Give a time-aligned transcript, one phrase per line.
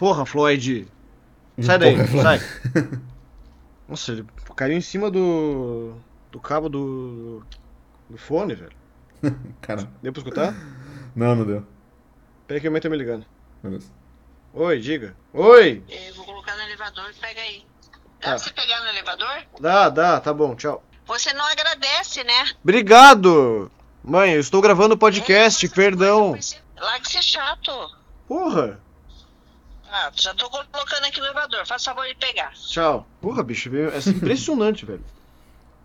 [0.00, 0.88] Porra, Floyd.
[1.60, 2.40] Sai daí, Porra, sai.
[3.86, 4.24] Nossa, ele
[4.56, 5.94] caiu em cima do.
[6.32, 7.44] do cabo do.
[8.08, 8.72] do fone, velho.
[9.60, 9.86] Cara.
[10.02, 10.54] Deu pra escutar?
[11.14, 11.66] Não, não deu.
[12.46, 13.26] Peraí que a mãe tá me ligando.
[13.62, 13.92] Beleza.
[14.54, 15.14] Oi, diga.
[15.34, 15.84] Oi!
[15.86, 17.62] Eu vou colocar no elevador, pega aí.
[17.92, 18.28] Dá tá.
[18.30, 19.42] pra você pegar no elevador?
[19.60, 20.82] Dá, dá, tá bom, tchau.
[21.06, 22.50] Você não agradece, né?
[22.64, 23.70] Obrigado!
[24.02, 26.38] Mãe, eu estou gravando o podcast, é, perdão.
[26.78, 27.70] Lá que ser chato.
[28.26, 28.80] Porra!
[29.92, 31.66] Ah, já tô colocando aqui no elevador.
[31.66, 32.52] Faz favor de pegar.
[32.54, 33.06] Tchau.
[33.20, 35.04] Porra, bicho, é impressionante, velho.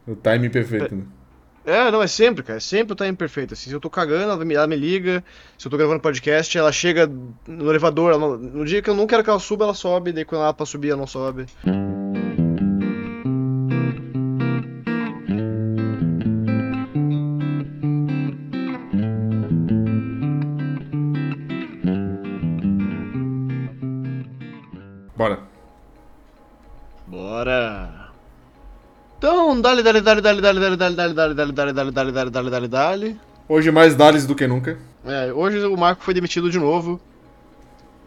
[0.08, 1.04] O timing perfeito, né?
[1.66, 2.58] É, não, é sempre, cara.
[2.58, 3.56] É sempre o timing perfeito.
[3.56, 5.24] Assim, se eu tô cagando, ela me, ela me liga.
[5.58, 7.10] Se eu tô gravando podcast, ela chega
[7.48, 8.14] no elevador.
[8.14, 10.12] Ela, no dia que eu não quero que ela suba, ela sobe.
[10.12, 11.48] Daí quando ela pra subir, ela não sobe.
[11.64, 12.05] Então,
[29.84, 32.50] dale, dale, dale, dale, dale, dale, dale, dale, dale, dale, dale, dale, dale, dale, dale,
[32.50, 33.20] dale, dale.
[33.48, 34.78] Hoje mais dales do que nunca.
[35.06, 37.00] É, hoje o Marco foi demitido de novo.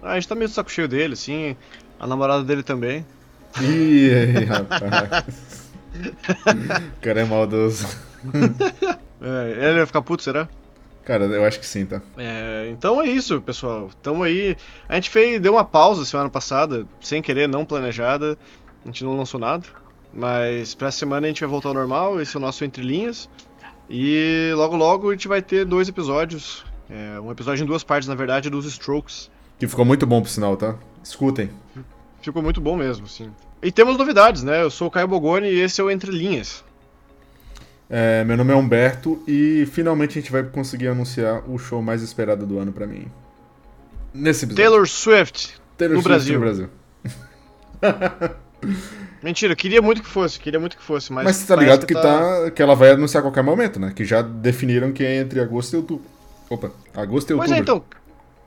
[0.02, 1.56] Ah, a gente tá meio saco cheio dele, assim.
[1.98, 3.04] A namorada dele também.
[3.60, 5.70] Ih, rapaz.
[6.96, 7.86] o cara é maldoso.
[9.20, 10.48] É, ele vai ficar puto, será?
[11.04, 12.02] Cara, eu acho que sim, tá?
[12.16, 13.90] É, então é isso, pessoal.
[14.02, 14.56] Tamo aí.
[14.88, 18.38] A gente fez, deu uma pausa semana passada, sem querer, não planejada.
[18.84, 19.64] A gente não lançou nada.
[20.12, 23.28] Mas pra semana a gente vai voltar ao normal, esse é o nosso Entre Linhas.
[23.90, 26.64] E logo logo a gente vai ter dois episódios.
[26.90, 29.30] É, um episódio em duas partes, na verdade, dos Strokes.
[29.58, 30.76] Que ficou muito bom pro sinal, tá?
[31.02, 31.50] Escutem.
[32.22, 33.30] Ficou muito bom mesmo, sim.
[33.62, 34.62] E temos novidades, né?
[34.62, 36.64] Eu sou o Caio Bogoni e esse é o Entre Linhas.
[37.90, 42.02] É, meu nome é Humberto e finalmente a gente vai conseguir anunciar o show mais
[42.02, 43.06] esperado do ano para mim.
[44.12, 44.64] Nesse episódio.
[44.64, 45.58] Taylor Swift.
[45.76, 46.34] Taylor no Swift Brasil.
[46.34, 46.70] no
[47.80, 48.38] Brasil.
[49.22, 51.24] Mentira, queria muito que fosse, queria muito que fosse, mas.
[51.24, 52.02] Mas você tá ligado que, tá...
[52.02, 52.50] tá...
[52.50, 53.92] que ela vai anunciar a qualquer momento, né?
[53.94, 56.04] Que já definiram que é entre agosto e outubro.
[56.48, 57.38] Opa, agosto e outubro.
[57.38, 57.82] Pois é, então.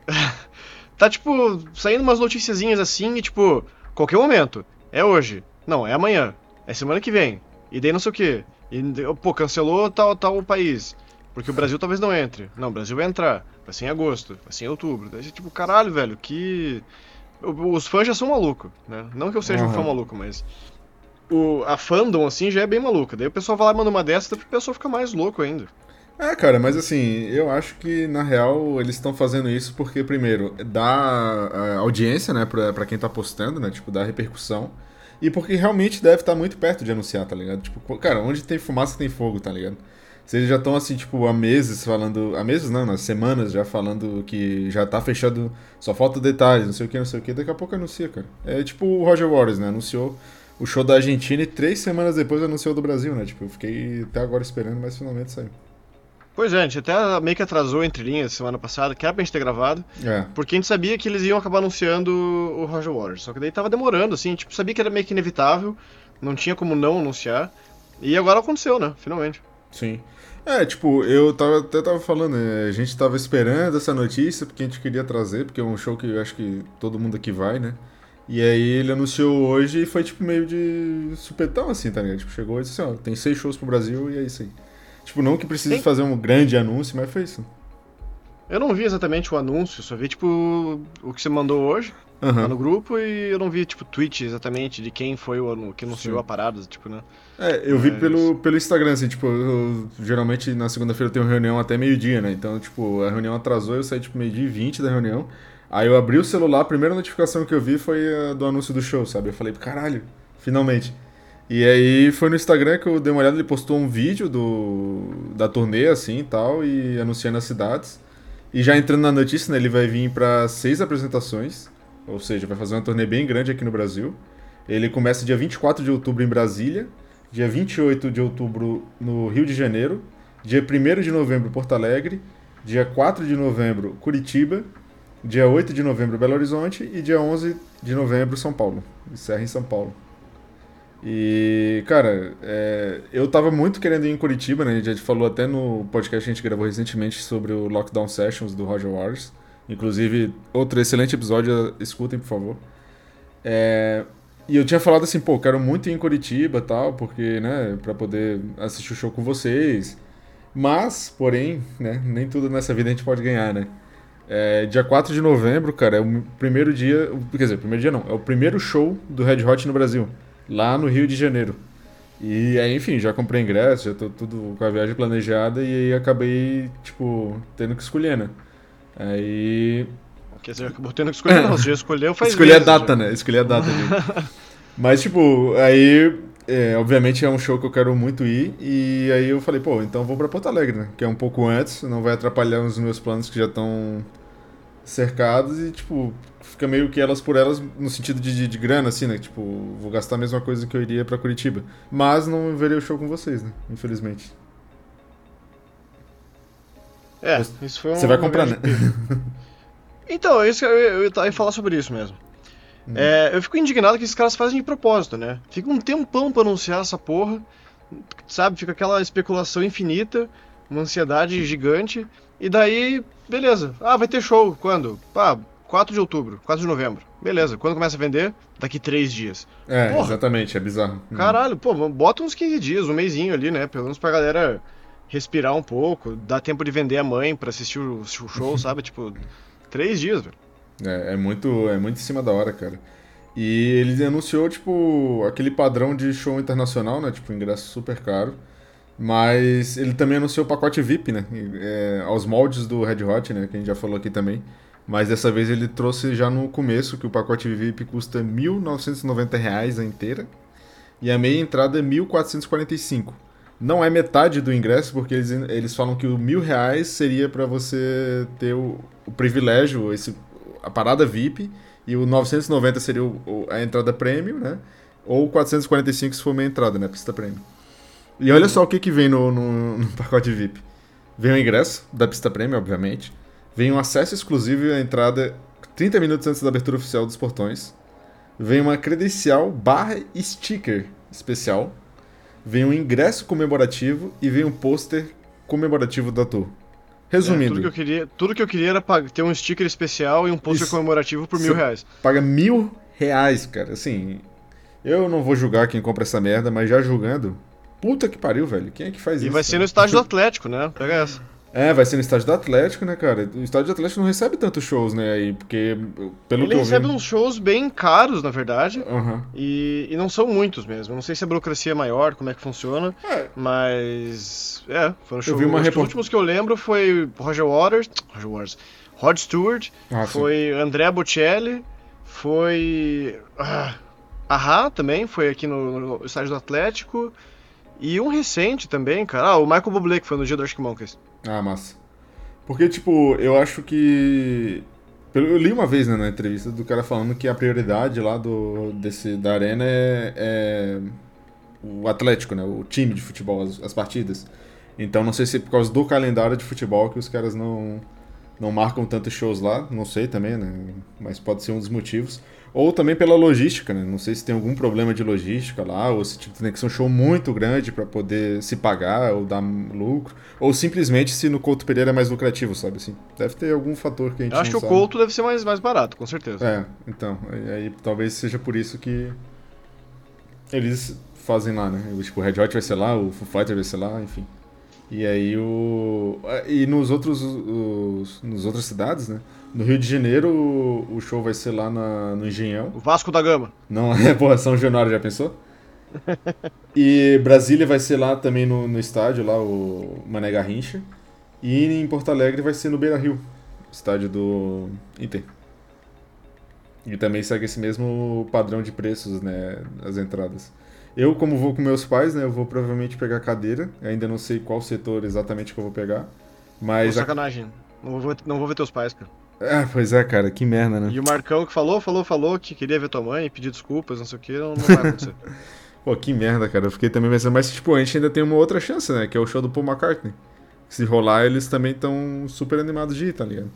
[0.97, 4.66] tá tipo, saindo umas noticiazinhas assim e tipo, qualquer momento.
[4.91, 5.44] É hoje.
[5.66, 6.33] Não, é amanhã.
[6.66, 7.41] É semana que vem.
[7.71, 8.44] E daí não sei o que.
[8.71, 8.81] E,
[9.21, 10.95] pô, cancelou tal, tal país.
[11.33, 12.50] Porque o Brasil talvez não entre.
[12.57, 13.45] Não, o Brasil vai entrar.
[13.66, 15.09] Vai ser em agosto, vai ser em outubro.
[15.09, 16.83] Daí, tipo, caralho, velho, que.
[17.41, 19.06] Os fãs já são malucos, né?
[19.16, 19.69] Não que eu seja uhum.
[19.69, 20.44] um fã maluco, mas.
[21.29, 23.16] O, a fandom, assim, já é bem maluca.
[23.16, 25.41] Daí o pessoal vai lá e manda uma dessa, daí o pessoal fica mais louco
[25.41, 25.66] ainda.
[26.19, 30.53] É, cara, mas assim, eu acho que na real eles estão fazendo isso porque, primeiro,
[30.66, 33.72] dá audiência, né, pra, pra quem tá postando, né?
[33.72, 34.69] Tipo, dá repercussão.
[35.22, 37.62] E porque realmente deve estar tá muito perto de anunciar, tá ligado?
[37.62, 39.78] Tipo, cara, onde tem fumaça tem fogo, tá ligado?
[40.34, 42.36] Eles já estão assim, tipo, há meses falando.
[42.38, 46.74] Há meses não, nas semanas já falando que já tá fechado, só falta detalhes, não
[46.74, 48.25] sei o que, não sei o que, daqui a pouco anuncia, cara.
[48.46, 49.68] É tipo o Roger Waters, né?
[49.68, 50.18] Anunciou
[50.59, 53.25] o show da Argentina e três semanas depois anunciou do Brasil, né?
[53.25, 55.50] Tipo, eu fiquei até agora esperando, mas finalmente saiu.
[56.34, 59.24] Pois é, a gente até meio que atrasou entre linhas semana passada, que era pra
[59.24, 59.84] gente ter gravado.
[60.03, 60.25] É.
[60.34, 63.24] Porque a gente sabia que eles iam acabar anunciando o Roger Waters.
[63.24, 65.75] Só que daí tava demorando, assim, tipo, sabia que era meio que inevitável,
[66.22, 67.52] não tinha como não anunciar.
[68.02, 68.94] E agora aconteceu, né?
[68.98, 69.42] Finalmente.
[69.71, 69.99] Sim.
[70.45, 72.67] É, tipo, eu tava, até tava falando, né?
[72.67, 75.95] a gente tava esperando essa notícia porque a gente queria trazer, porque é um show
[75.95, 77.75] que eu acho que todo mundo aqui vai, né?
[78.27, 82.19] E aí ele anunciou hoje e foi tipo meio de supetão assim, tá ligado?
[82.19, 84.49] Tipo, chegou e disse assim, ó, tem seis shows pro Brasil e é isso aí.
[85.05, 85.81] Tipo, não que precise Sim.
[85.81, 87.45] fazer um grande anúncio, mas foi isso.
[88.51, 92.35] Eu não vi exatamente o anúncio, só vi tipo o que você mandou hoje uhum.
[92.35, 95.85] lá no grupo e eu não vi tipo tweet exatamente de quem foi o que
[95.85, 96.19] anunciou Sim.
[96.19, 97.01] a parada, tipo, né?
[97.39, 101.57] É, eu vi pelo, pelo Instagram, assim, tipo, eu, geralmente na segunda-feira eu tenho reunião
[101.57, 102.29] até meio-dia, né?
[102.29, 105.28] Então, tipo, a reunião atrasou, eu saí tipo meio-dia e 20 da reunião.
[105.69, 108.73] Aí eu abri o celular, a primeira notificação que eu vi foi a do anúncio
[108.73, 109.29] do show, sabe?
[109.29, 110.03] Eu falei, caralho,
[110.39, 110.94] finalmente.
[111.50, 115.13] E aí foi no Instagram que eu dei uma olhada, ele postou um vídeo do,
[115.38, 118.00] da turnê, assim e tal, e anunciando as cidades.
[118.53, 121.69] E já entrando na notícia, né, ele vai vir para seis apresentações,
[122.06, 124.13] ou seja, vai fazer uma turnê bem grande aqui no Brasil.
[124.68, 126.88] Ele começa dia 24 de outubro em Brasília,
[127.31, 130.01] dia 28 de outubro no Rio de Janeiro,
[130.44, 132.21] dia 1 de novembro Porto Alegre,
[132.65, 134.63] dia 4 de novembro Curitiba,
[135.24, 138.83] dia 8 de novembro Belo Horizonte e dia 11 de novembro São Paulo.
[139.12, 139.94] Encerra em São Paulo.
[141.03, 144.77] E, cara, é, eu tava muito querendo ir em Curitiba, né?
[144.77, 148.53] A gente falou até no podcast que a gente gravou recentemente sobre o Lockdown Sessions
[148.53, 149.33] do Roger Waters.
[149.68, 152.56] Inclusive, outro excelente episódio, escutem, por favor.
[153.44, 154.03] É,
[154.48, 157.94] e eu tinha falado assim, pô, quero muito ir em Curitiba tal, porque, né, pra
[157.94, 159.98] poder assistir o show com vocês.
[160.53, 163.68] Mas, porém, né, nem tudo nessa vida a gente pode ganhar, né?
[164.30, 167.12] É, dia 4 de novembro, cara, é o primeiro dia.
[167.31, 170.07] Quer dizer, primeiro dia não, é o primeiro show do Red Hot no Brasil,
[170.49, 171.55] lá no Rio de Janeiro.
[172.19, 175.93] E aí, enfim, já comprei ingresso, já tô tudo com a viagem planejada e aí
[175.93, 178.29] acabei, tipo, tendo que escolher, né?
[178.95, 179.88] Aí.
[180.43, 182.88] Quer dizer, acabou tendo que escolher, não, você já escolheu faz Escolhi a meses data,
[182.88, 182.95] já.
[182.95, 183.13] né?
[183.13, 183.67] Escolhi a data.
[184.77, 186.15] Mas, tipo, aí,
[186.47, 188.53] é, obviamente é um show que eu quero muito ir.
[188.59, 190.89] E aí eu falei, pô, então vou pra Porto Alegre, né?
[190.97, 194.03] Que é um pouco antes, não vai atrapalhar os meus planos que já estão
[194.83, 195.59] cercados.
[195.59, 196.13] E, tipo,
[196.62, 199.18] fica meio que elas por elas no sentido de, de, de grana, assim, né?
[199.18, 199.42] Tipo,
[199.80, 201.63] vou gastar a mesma coisa que eu iria pra Curitiba.
[201.90, 203.52] Mas não verei o show com vocês, né?
[203.68, 204.31] Infelizmente.
[207.19, 208.58] É, isso foi Você uma- vai comprar, né?
[210.13, 212.18] Então, é isso eu, eu, eu ia falar sobre isso mesmo.
[212.86, 212.94] Hum.
[212.96, 215.40] É, eu fico indignado que esses caras fazem de propósito, né?
[215.50, 217.42] Fica um tempão pra anunciar essa porra,
[218.28, 218.60] sabe?
[218.60, 220.30] Fica aquela especulação infinita,
[220.69, 222.06] uma ansiedade gigante,
[222.42, 223.74] e daí, beleza.
[223.80, 224.54] Ah, vai ter show.
[224.60, 225.00] Quando?
[225.16, 225.38] Ah,
[225.71, 227.01] 4 de outubro, 4 de novembro.
[227.21, 227.57] Beleza.
[227.57, 228.33] Quando começa a vender?
[228.59, 229.47] Daqui 3 dias.
[229.69, 230.07] É, Porra.
[230.07, 231.01] exatamente, é bizarro.
[231.15, 233.68] Caralho, pô, bota uns 15 dias, um mêsinho ali, né?
[233.68, 234.62] Pelo menos pra galera
[235.07, 238.81] respirar um pouco, dar tempo de vender a mãe pra assistir o show, sabe?
[238.81, 239.13] Tipo,
[239.69, 240.35] três dias, velho.
[240.85, 242.77] É, é muito, é muito em cima da hora, cara.
[243.33, 247.12] E ele anunciou, tipo, aquele padrão de show internacional, né?
[247.12, 248.33] Tipo, ingresso super caro.
[249.00, 251.25] Mas ele também anunciou o pacote VIP, né?
[251.62, 253.47] É, aos moldes do Red Hot, né?
[253.50, 254.44] Que a gente já falou aqui também.
[254.91, 259.79] Mas dessa vez ele trouxe já no começo que o pacote VIP custa 1.990 reais
[259.79, 260.27] a inteira.
[261.01, 263.13] E a meia entrada é R$ 1.445.
[263.57, 267.45] Não é metade do ingresso, porque eles, eles falam que o mil reais seria para
[267.45, 270.13] você ter o, o privilégio, esse,
[270.61, 271.49] a parada VIP,
[271.88, 274.57] e o 990 seria o- a entrada premium, né?
[275.05, 276.89] Ou 445 se for meia entrada, né?
[276.89, 277.39] Pista premium.
[278.19, 280.61] E olha só o que, que vem no, no, no pacote VIP.
[281.17, 283.13] Vem o ingresso da pista premium, obviamente.
[283.56, 285.36] Vem um acesso exclusivo e a entrada
[285.75, 287.74] 30 minutos antes da abertura oficial dos portões.
[288.39, 291.74] Vem uma credencial barra sticker especial.
[292.45, 295.13] Vem um ingresso comemorativo e vem um pôster
[295.45, 296.48] comemorativo do ator.
[297.12, 298.81] É, Resumindo, tudo, que eu queria, tudo que eu queria era
[299.13, 301.86] ter um sticker especial e um pôster comemorativo por mil reais.
[302.01, 303.74] paga mil reais, cara.
[303.74, 304.21] Assim,
[304.83, 307.38] eu não vou julgar quem compra essa merda, mas já julgando,
[307.81, 308.71] puta que pariu, velho.
[308.71, 309.33] Quem é que faz E isso?
[309.33, 310.71] vai ser no estádio do Atlético, né?
[310.74, 311.21] Pega essa.
[311.53, 313.30] É, vai ser no estádio do Atlético, né, cara?
[313.36, 315.77] O estádio do Atlético não recebe tantos shows, né, aí, porque
[316.30, 316.94] pelo Ele eu recebe vi...
[316.94, 318.81] uns shows bem caros, na verdade.
[318.88, 319.25] Aham.
[319.36, 320.94] E, e não são muitos mesmo.
[320.94, 322.95] Eu Não sei se a burocracia é maior, como é que funciona.
[323.03, 323.27] É.
[323.36, 324.63] Mas.
[324.69, 325.39] É, foram shows.
[325.39, 327.89] vi uma report- Os últimos que eu lembro foi Roger Waters.
[328.13, 328.57] Roger Waters.
[328.95, 329.69] Rod Stewart.
[329.92, 330.19] Ah, sim.
[330.19, 331.65] foi André Bocelli.
[332.06, 333.19] Foi.
[333.38, 333.75] Ah,
[334.30, 337.12] Ahá também, foi aqui no, no estádio do Atlético.
[337.80, 339.30] E um recente também, cara.
[339.30, 340.98] Ah, o Michael Bublé, que foi no dia do Arctic Monkeys.
[341.27, 341.75] Ah, massa.
[342.45, 344.63] Porque, tipo, eu acho que.
[345.13, 348.71] Eu li uma vez né, na entrevista do cara falando que a prioridade lá do,
[348.73, 350.81] desse, da arena é, é
[351.63, 352.44] o Atlético, né?
[352.44, 354.25] O time de futebol, as, as partidas.
[354.79, 357.81] Então não sei se é por causa do calendário de futebol que os caras não,
[358.39, 359.67] não marcam tantos shows lá.
[359.69, 360.74] Não sei também, né?
[361.00, 362.21] Mas pode ser um dos motivos.
[362.53, 363.81] Ou também pela logística, né?
[363.83, 366.69] Não sei se tem algum problema de logística lá, ou se tem que ser um
[366.69, 371.65] show muito grande para poder se pagar ou dar lucro, ou simplesmente se no Couto
[371.65, 372.95] Pereira é mais lucrativo, sabe assim?
[373.18, 374.62] Deve ter algum fator que a gente Eu acho que o.
[374.62, 376.45] Couto deve ser mais, mais barato, com certeza.
[376.45, 379.09] É, então, aí, aí talvez seja por isso que
[380.51, 381.81] eles fazem lá, né?
[382.01, 384.25] Tipo, o Red Hot vai ser lá, o Foo Fighter vai ser lá, enfim.
[384.91, 386.19] E aí o.
[386.45, 387.21] E nos outros.
[387.21, 389.21] Os, nos outras cidades, né?
[389.55, 392.71] No Rio de Janeiro o, o show vai ser lá na, no Engenhão.
[392.75, 393.51] O Vasco da Gama.
[393.69, 395.36] Não, é, porra, São Januário, já pensou?
[396.74, 400.81] E Brasília vai ser lá também no, no estádio, lá o Mané Garrincha.
[401.43, 403.19] E em Porto Alegre vai ser no Beira Rio,
[403.69, 405.21] estádio do Inter.
[406.86, 410.50] E também segue esse mesmo padrão de preços, né, as entradas.
[410.95, 413.69] Eu, como vou com meus pais, né, eu vou provavelmente pegar cadeira.
[413.81, 416.07] Ainda não sei qual setor exatamente que eu vou pegar.
[416.62, 416.98] Mas.
[416.98, 417.48] a- sacanagem.
[417.83, 419.10] Não vou, não vou ver teus pais, cara.
[419.41, 420.89] Ah, pois é, cara, que merda, né?
[420.91, 424.05] E o Marcão que falou, falou, falou que queria ver tua mãe, pedir desculpas, não
[424.05, 425.15] sei o que, não, não vai acontecer.
[425.83, 426.67] Pô, que merda, cara.
[426.67, 429.07] Eu fiquei também pensando, mas tipo, a gente ainda tem uma outra chance, né?
[429.07, 430.13] Que é o show do Paul McCartney.
[430.69, 433.50] Se rolar, eles também estão super animados de ir, tá ligado?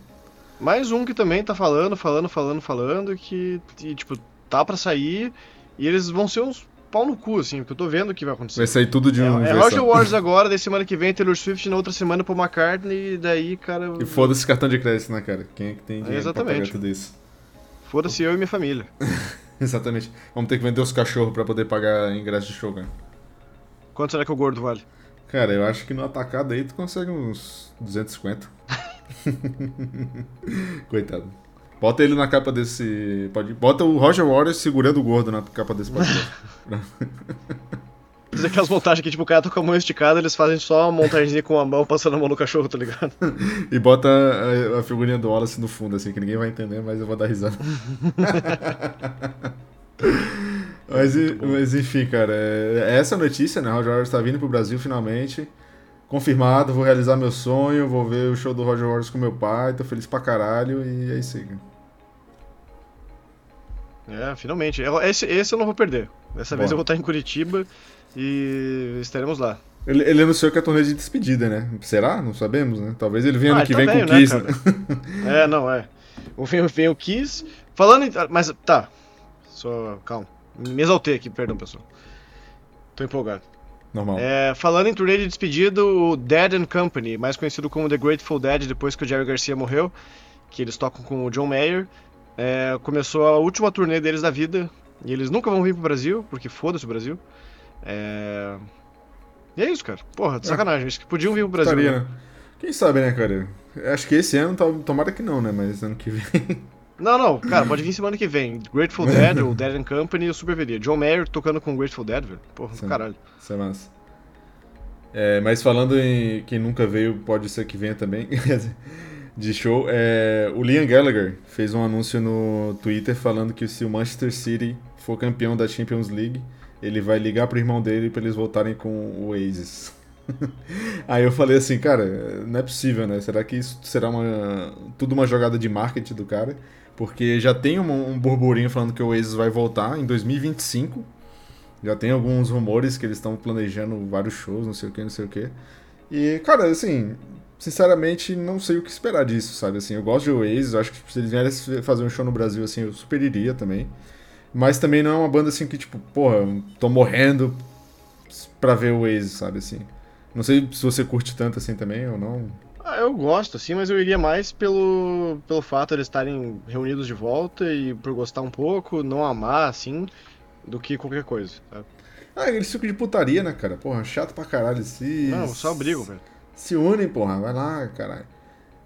[0.60, 4.18] Mais um que também tá falando, falando, falando, falando, que, e, tipo,
[4.50, 5.32] tá pra sair
[5.77, 6.65] e eles vão ser uns
[6.96, 8.62] pau no cu, assim, porque eu tô vendo o que vai acontecer.
[8.62, 9.44] Vai sair tudo de um.
[9.44, 9.86] É, é Roger só.
[9.86, 13.58] Waters agora, daí semana que vem Taylor Swift, na outra semana Paul McCartney, e daí,
[13.58, 13.96] cara.
[14.00, 15.46] E foda-se cartão de crédito, né, cara?
[15.54, 16.46] Quem é que tem dinheiro exatamente.
[16.46, 17.14] pra pagar tudo isso?
[17.92, 18.86] Foda-se eu e minha família.
[19.60, 20.10] Exatamente.
[20.34, 22.88] Vamos ter que vender os cachorros pra poder pagar ingresso de show, cara.
[23.94, 24.82] Quanto será que o gordo vale?
[25.28, 28.50] Cara, eu acho que no atacado aí tu consegue uns 250.
[30.90, 31.32] Coitado.
[31.86, 33.30] Bota ele na capa desse.
[33.32, 33.54] Pode...
[33.54, 36.32] Bota o Roger Waters segurando o gordo na capa desse podcast.
[38.34, 40.89] Fazer aquelas montagens que, tipo, o cara tá com a mão esticada, eles fazem só
[40.89, 43.12] uma montagenzinha com a mão passando a mão no cachorro, tá ligado?
[43.72, 47.00] e bota a, a figurinha do Wallace no fundo, assim, que ninguém vai entender, mas
[47.00, 47.54] eu vou dar risada.
[50.89, 53.70] mas, mas, enfim, cara, é, é essa notícia, né?
[53.70, 55.48] O Roger Waters tá vindo pro Brasil finalmente.
[56.08, 59.74] Confirmado, vou realizar meu sonho, vou ver o show do Roger Waters com meu pai,
[59.74, 61.75] tô feliz pra caralho e é isso aí, cara.
[64.08, 64.82] É, finalmente.
[65.04, 66.10] Esse, esse eu não vou perder.
[66.36, 66.60] Dessa Bom.
[66.60, 67.66] vez eu vou estar em Curitiba
[68.16, 69.58] e estaremos lá.
[69.88, 71.70] Ele, ele anunciou que é a turnê de despedida, né?
[71.82, 72.22] Será?
[72.22, 72.96] Não sabemos, né?
[72.98, 74.36] Talvez ele venha ah, ano que tá vem com o né, Kiss.
[74.36, 75.88] Né, é, não, é.
[76.36, 77.46] O vem, vem o Kiss.
[77.76, 78.12] Falando em.
[78.30, 78.90] Mas tá.
[79.50, 80.00] Só.
[80.04, 80.28] Calma.
[80.58, 81.86] Me exaltei aqui, perdão, pessoal.
[82.96, 83.42] Tô empolgado.
[83.94, 84.18] Normal.
[84.20, 88.40] É, falando em turnê de despedida, o Dead and Company, mais conhecido como The Grateful
[88.40, 89.92] Dead, depois que o Jerry Garcia morreu,
[90.50, 91.88] que eles tocam com o John Mayer,
[92.38, 94.70] é, começou a última turnê deles da vida.
[95.04, 97.20] E eles nunca vão vir pro Brasil, porque foda-se o Brasil.
[97.84, 98.56] É...
[99.56, 100.00] E é isso, cara.
[100.15, 100.50] Porra, de é.
[100.50, 100.88] sacanagem.
[100.88, 101.77] Acho que podiam vir pro Brasil.
[101.77, 102.08] Estaria, né?
[102.60, 103.48] Quem sabe, né, cara?
[103.94, 105.51] Acho que esse ano, tomara que não, né?
[105.51, 106.62] Mas ano que vem.
[106.98, 108.62] Não, não, cara, pode vir semana que vem.
[108.74, 110.80] Grateful Dead, o Dead and Company e o Super veria.
[110.80, 112.39] John Mayer tocando com Grateful Dead, velho.
[112.56, 112.88] Porra, Sim.
[112.88, 113.15] caralho.
[113.39, 113.89] Isso é massa.
[115.13, 118.27] É, mas falando em quem nunca veio, pode ser que venha também,
[119.38, 123.89] de show, é, o Liam Gallagher fez um anúncio no Twitter falando que se o
[123.89, 126.42] Manchester City for campeão da Champions League,
[126.82, 129.94] ele vai ligar pro irmão dele para eles voltarem com o Oasis.
[131.08, 133.20] Aí eu falei assim, cara, não é possível, né?
[133.20, 136.56] Será que isso será uma tudo uma jogada de marketing do cara?
[136.96, 141.04] Porque já tem um, um burburinho falando que o Oasis vai voltar em 2025.
[141.84, 145.10] Já tem alguns rumores que eles estão planejando vários shows, não sei o que, não
[145.10, 145.50] sei o que.
[146.10, 147.15] E, cara, assim,
[147.58, 149.78] sinceramente, não sei o que esperar disso, sabe?
[149.78, 152.64] Assim, eu gosto de Oasis, acho que se eles vierem fazer um show no Brasil,
[152.64, 153.88] assim, eu super iria também.
[154.54, 156.48] Mas também não é uma banda assim que, tipo, porra,
[156.80, 157.56] tô morrendo
[158.60, 159.82] pra ver o Oasis, sabe assim.
[160.34, 162.50] Não sei se você curte tanto assim também ou não.
[162.84, 167.08] Ah, eu gosto, assim, mas eu iria mais pelo, pelo fato de eles estarem reunidos
[167.08, 170.06] de volta e por gostar um pouco, não amar, assim,
[170.68, 171.86] do que qualquer coisa, sabe?
[172.36, 173.78] Ah, eles ficam de putaria, né, cara?
[173.78, 174.84] Porra, chato pra caralho.
[174.84, 175.30] Se...
[175.30, 176.20] Não, só brigo, velho.
[176.56, 178.26] Se unem, porra, vai lá, caralho.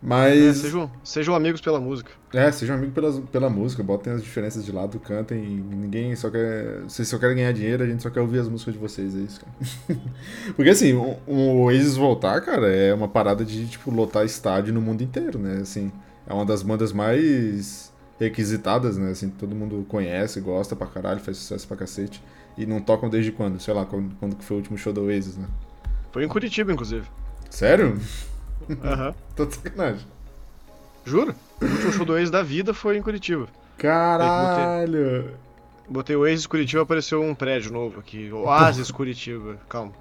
[0.01, 0.37] Mas.
[0.37, 2.11] É, sejam, sejam amigos pela música.
[2.33, 5.39] É, sejam amigos pela, pela música, botem as diferenças de lado, cantem.
[5.39, 6.81] Ninguém só quer.
[6.83, 9.19] Vocês só querem ganhar dinheiro, a gente só quer ouvir as músicas de vocês, é
[9.19, 9.99] isso, cara.
[10.55, 14.81] Porque assim, o, o Oasis voltar, cara, é uma parada de, tipo, lotar estádio no
[14.81, 15.59] mundo inteiro, né?
[15.61, 15.91] Assim,
[16.25, 19.11] é uma das bandas mais requisitadas, né?
[19.11, 22.23] Assim, todo mundo conhece, gosta pra caralho, faz sucesso pra cacete.
[22.57, 23.59] E não tocam desde quando?
[23.59, 25.47] Sei lá, quando, quando foi o último show do Oasis, né?
[26.11, 27.07] Foi em Curitiba, inclusive.
[27.49, 27.99] Sério?
[28.83, 29.13] Aham.
[29.35, 30.05] Tô de sacanagem.
[31.05, 31.35] Juro?
[31.61, 33.47] O último show do Oasis da vida foi em Curitiba.
[33.77, 35.21] Caralho!
[35.21, 35.35] Botei,
[35.89, 38.31] botei o Oasis Curitiba, apareceu um prédio novo aqui.
[38.31, 39.57] Oasis Curitiba.
[39.67, 39.93] Calma.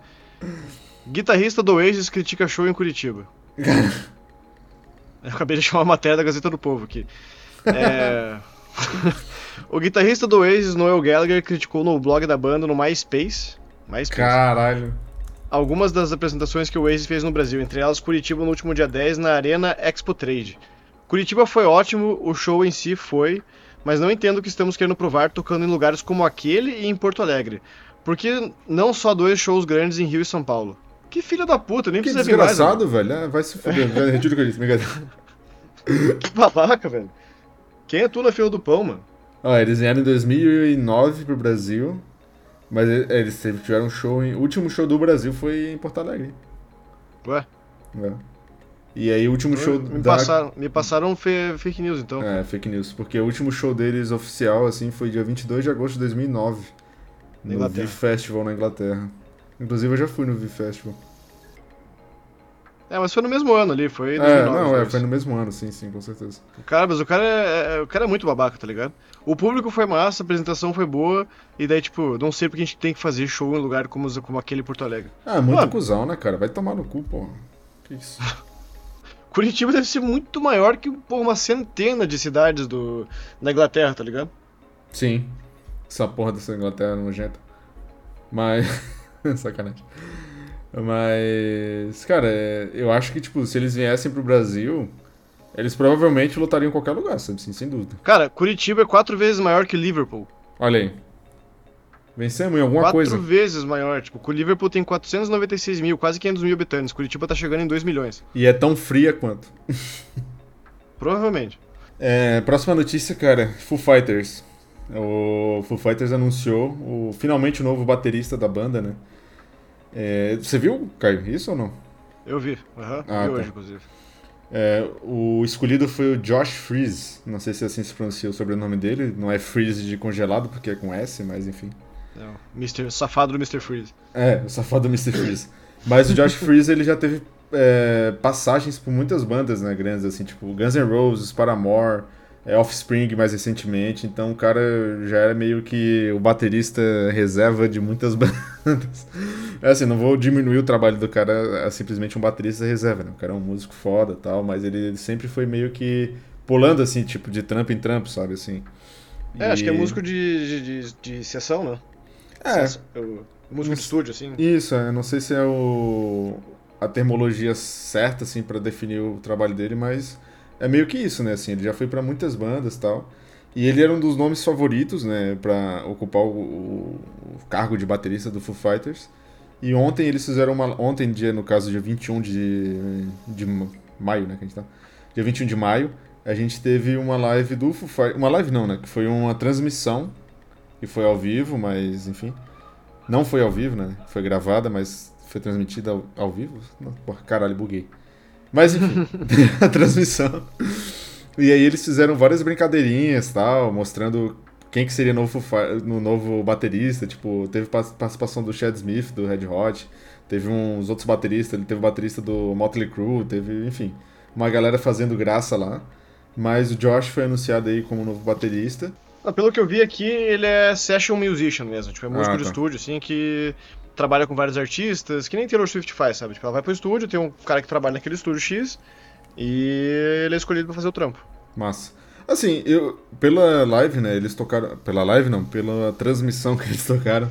[1.07, 3.27] Guitarrista do Oasis critica show em Curitiba.
[5.23, 7.07] Eu acabei de chamar uma matéria da Gazeta do Povo aqui.
[7.65, 8.37] É...
[9.69, 13.57] o guitarrista do Oasis, Noel Gallagher, criticou no blog da banda no MySpace.
[13.89, 14.11] MySpace.
[14.13, 14.95] Caralho
[15.51, 18.87] algumas das apresentações que o Waze fez no Brasil, entre elas Curitiba no último dia
[18.87, 20.59] 10 na Arena Expo Trade.
[21.07, 23.43] Curitiba foi ótimo, o show em si foi,
[23.85, 26.95] mas não entendo o que estamos querendo provar tocando em lugares como aquele e em
[26.95, 27.63] Porto Alegre.
[28.05, 30.77] Porque não só dois shows grandes em Rio e São Paulo.
[31.11, 32.51] Que filho da puta, nem que precisa vir mais.
[32.51, 33.13] desgraçado, velho.
[33.13, 33.89] Ah, vai se fuder.
[34.13, 34.61] Retiro o que eu disse,
[36.21, 37.11] Que babaca, velho.
[37.87, 39.01] Quem é tu na fila do pão, mano?
[39.43, 41.99] Ah, eles vieram em 2009 pro Brasil.
[42.71, 44.23] Mas eles tiveram um show.
[44.23, 44.35] Em...
[44.35, 46.35] O último show do Brasil foi em Porto Alegre.
[47.27, 47.47] Ué?
[48.03, 48.13] É.
[48.95, 49.81] E aí o último show.
[49.81, 50.17] Me, da...
[50.17, 52.23] passaram, me passaram fake news então.
[52.23, 52.93] É, fake news.
[52.93, 56.67] Porque o último show deles oficial, assim, foi dia 22 de agosto de 2009.
[57.45, 59.09] No V Festival na Inglaterra.
[59.61, 60.95] Inclusive eu já fui no V Festival.
[62.91, 64.49] É, mas foi no mesmo ano ali, foi em 2009.
[64.49, 66.41] É, não, é, foi no mesmo ano, sim, sim, com certeza.
[66.65, 68.93] Cara, mas o cara é, é, o cara é muito babaca, tá ligado?
[69.27, 71.27] O público foi massa, a apresentação foi boa,
[71.59, 73.89] e daí, tipo, não sei porque a gente tem que fazer show em um lugar
[73.89, 75.11] como, como aquele em Porto Alegre.
[75.27, 76.39] Ah, muito Mano, cuzão, né, cara?
[76.39, 77.29] Vai tomar no cu, porra.
[77.85, 78.21] Que isso?
[79.31, 83.07] Curitiba deve ser muito maior que porra, uma centena de cidades do,
[83.41, 84.31] da Inglaterra, tá ligado?
[84.91, 85.29] Sim.
[85.89, 87.39] Essa porra dessa Inglaterra nojenta.
[88.33, 88.67] Mas.
[89.37, 89.85] Sacanagem.
[90.73, 94.89] Mas, cara, é, eu acho que, tipo, se eles viessem pro Brasil,
[95.57, 97.41] eles provavelmente lutariam em qualquer lugar, sabe?
[97.41, 97.97] Sim, sem dúvida.
[98.03, 100.29] Cara, Curitiba é quatro vezes maior que Liverpool.
[100.59, 100.93] Olha aí.
[102.17, 103.11] Vencemos em alguma quatro coisa.
[103.13, 104.03] Quatro vezes maior.
[104.03, 106.93] Tipo, o Liverpool tem 496 mil, quase 500 mil habitantes.
[106.93, 108.25] Curitiba tá chegando em 2 milhões.
[108.35, 109.49] E é tão fria quanto.
[110.99, 111.59] Provavelmente.
[111.99, 114.45] É, próxima notícia, cara, Foo Fighters.
[114.91, 118.95] O Foo Fighters anunciou o, finalmente o novo baterista da banda, né?
[119.95, 121.73] É, você viu, Caio, isso ou não?
[122.27, 122.85] Eu vi, uhum.
[122.85, 123.31] Ah, vi tá.
[123.31, 123.81] hoje, inclusive.
[124.51, 127.21] É, o escolhido foi o Josh Freeze.
[127.27, 129.15] Não sei se assim se pronuncia o sobrenome dele.
[129.17, 131.71] Não é Freeze de congelado, porque é com S, mas enfim.
[132.17, 132.91] Não, Mr.
[132.91, 133.61] Safado do Mr.
[133.61, 133.95] Freeze.
[134.15, 135.13] É, o safado do Mr.
[135.13, 135.49] Freeze.
[135.87, 140.25] Mas o Josh Freeze, ele já teve é, passagens por muitas bandas, né, grandes, assim,
[140.25, 142.05] tipo Guns N' Roses, Paramore,
[142.49, 144.07] é, Offspring mais recentemente.
[144.07, 144.61] Então o cara
[145.07, 146.81] já era meio que o baterista
[147.13, 149.07] reserva de muitas bandas.
[149.63, 153.11] É assim, não vou diminuir o trabalho do cara a simplesmente um baterista reserva, né?
[153.11, 156.15] O cara é um músico foda e tal, mas ele, ele sempre foi meio que
[156.47, 158.63] pulando, assim, tipo, de trampo em trampo, sabe, assim.
[159.39, 160.13] É, acho que é E- músico de,
[160.63, 161.81] de, de, de sessão, né?
[162.45, 164.39] É, Sessão- eu- músico de estúdio, assim.
[164.39, 166.39] Isso, eu não sei se é o
[166.81, 170.17] a termologia certa assim para definir o trabalho dele, mas
[170.61, 171.33] é meio que isso, né?
[171.33, 173.11] Assim, ele já foi para muitas bandas, e tal.
[173.57, 177.01] E ele era um dos nomes favoritos, né, para ocupar o, o-
[177.37, 179.09] o cargo de baterista do Foo Fighters.
[179.63, 183.47] E ontem eles fizeram uma ontem dia no caso dia 21 de de
[183.99, 184.65] maio, né, que a gente tá.
[185.15, 185.91] Dia 21 de maio,
[186.25, 189.35] a gente teve uma live do Foo Fighters, uma live não, né, que foi uma
[189.35, 190.11] transmissão
[190.81, 192.33] que foi ao vivo, mas enfim.
[193.09, 193.97] Não foi ao vivo, né?
[194.09, 196.59] Foi gravada, mas foi transmitida ao, ao vivo.
[197.07, 197.89] Porra, caralho, buguei.
[198.53, 199.07] Mas enfim,
[199.61, 200.43] a transmissão.
[201.37, 204.37] E aí eles fizeram várias brincadeirinhas tal, mostrando
[204.71, 205.43] quem que seria novo,
[205.85, 207.07] no novo baterista.
[207.07, 209.89] Tipo, teve pa- participação do Chad Smith, do Red Hot.
[210.29, 213.95] Teve uns outros bateristas, ele teve o baterista do Motley Crue, teve, enfim,
[214.37, 215.81] uma galera fazendo graça lá.
[216.37, 218.93] Mas o Josh foi anunciado aí como novo baterista.
[219.25, 221.93] Ah, pelo que eu vi aqui, ele é session musician mesmo.
[221.93, 222.49] Tipo, é músico Ah, de tá.
[222.51, 223.55] estúdio, assim, que
[223.99, 226.33] trabalha com vários artistas, que nem Taylor Swift faz, sabe?
[226.33, 228.79] Tipo, ela vai pro estúdio, tem um cara que trabalha naquele estúdio X,
[229.37, 231.19] e ele é escolhido pra fazer o trampo.
[231.57, 231.93] Massa.
[232.27, 234.17] Assim, eu pela live, né?
[234.17, 234.77] Eles tocaram.
[234.77, 237.31] Pela live não, pela transmissão que eles tocaram.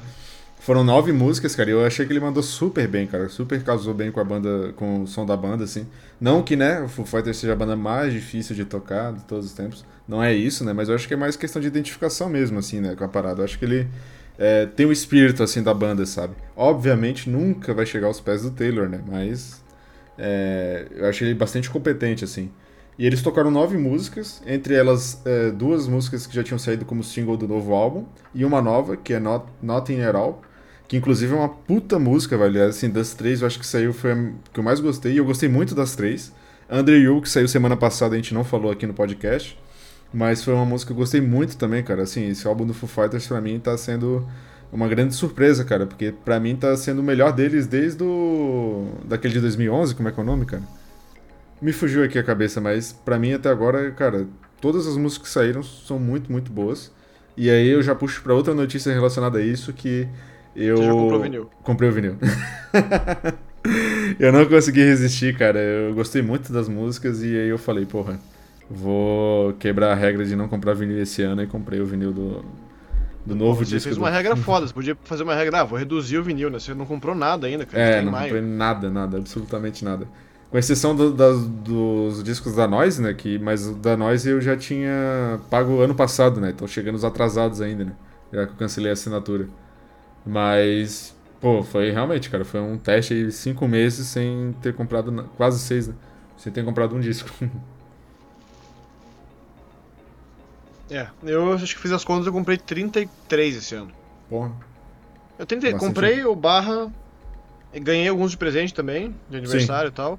[0.60, 1.70] Foram nove músicas, cara.
[1.70, 3.30] E eu achei que ele mandou super bem, cara.
[3.30, 5.88] Super casou bem com a banda, com o som da banda, assim.
[6.20, 9.46] Não que, né, o Foo Fighters seja a banda mais difícil de tocar de todos
[9.46, 9.86] os tempos.
[10.08, 10.74] Não é isso, né?
[10.74, 13.42] Mas eu acho que é mais questão de identificação mesmo, assim, né, com a parada.
[13.42, 13.88] Eu acho que ele
[14.38, 16.36] é, tem o espírito, assim, da banda, sabe?
[16.56, 19.02] Obviamente nunca vai chegar aos pés do Taylor, né?
[19.08, 19.64] Mas
[20.18, 22.52] é, eu achei ele bastante competente, assim.
[23.00, 27.04] E eles tocaram nove músicas, entre elas é, duas músicas que já tinham saído como
[27.04, 30.42] single do novo álbum, e uma nova, que é Not, Nothing at All,
[30.88, 32.64] que inclusive é uma puta música, velho.
[32.64, 34.16] Assim, das três, eu acho que saiu foi a
[34.52, 36.34] que eu mais gostei, e eu gostei muito das três.
[36.70, 39.58] Under You, que saiu semana passada, a gente não falou aqui no podcast,
[40.14, 42.04] mas foi uma música que eu gostei muito também, cara.
[42.04, 44.28] Assim, esse álbum do Foo Fighters pra mim tá sendo
[44.72, 49.34] uma grande surpresa, cara, porque pra mim tá sendo o melhor deles desde o daquele
[49.36, 50.64] de 2011, como é que é o nome, cara?
[51.62, 54.28] Me fugiu aqui a cabeça, mas pra mim até agora, cara,
[54.62, 56.92] todas as músicas que saíram são muito, muito boas.
[57.36, 60.08] E aí eu já puxo pra outra notícia relacionada a isso que
[60.56, 61.50] eu Você já comprou vinil?
[61.64, 62.18] comprei o vinil.
[64.20, 65.60] eu não consegui resistir, cara.
[65.60, 68.20] Eu gostei muito das músicas e aí eu falei, porra,
[68.70, 72.46] vou quebrar a regra de não comprar vinil esse ano e comprei o vinil do,
[73.26, 73.84] do novo Você disco.
[73.86, 76.50] fez do- uma regra foda, você podia fazer uma regra, ah, vou reduzir o vinil,
[76.50, 76.60] né?
[76.60, 77.84] Você não comprou nada ainda, cara.
[77.84, 78.24] É, não maio.
[78.24, 80.08] comprei nada, nada, absolutamente nada.
[80.50, 83.14] Com exceção do- das- dos discos da Noise, né?
[83.14, 86.52] Que, mas o da Noise eu já tinha pago ano passado, né?
[86.52, 87.92] Então chegando os atrasados ainda, né?
[88.32, 89.48] Já que eu cancelei a assinatura.
[90.26, 95.60] Mas, pô, foi realmente, cara, foi um teste aí cinco meses sem ter comprado, quase
[95.60, 95.96] seis, né?
[96.38, 97.30] Sem ter comprado um disco.
[100.90, 103.92] É, eu acho que fiz as contas, eu comprei 33 esse ano.
[104.30, 104.52] Porra.
[105.38, 105.90] Eu tentei, Bastante.
[105.94, 106.92] comprei o barra,
[107.74, 110.18] e ganhei alguns de presente também, de aniversário e tal.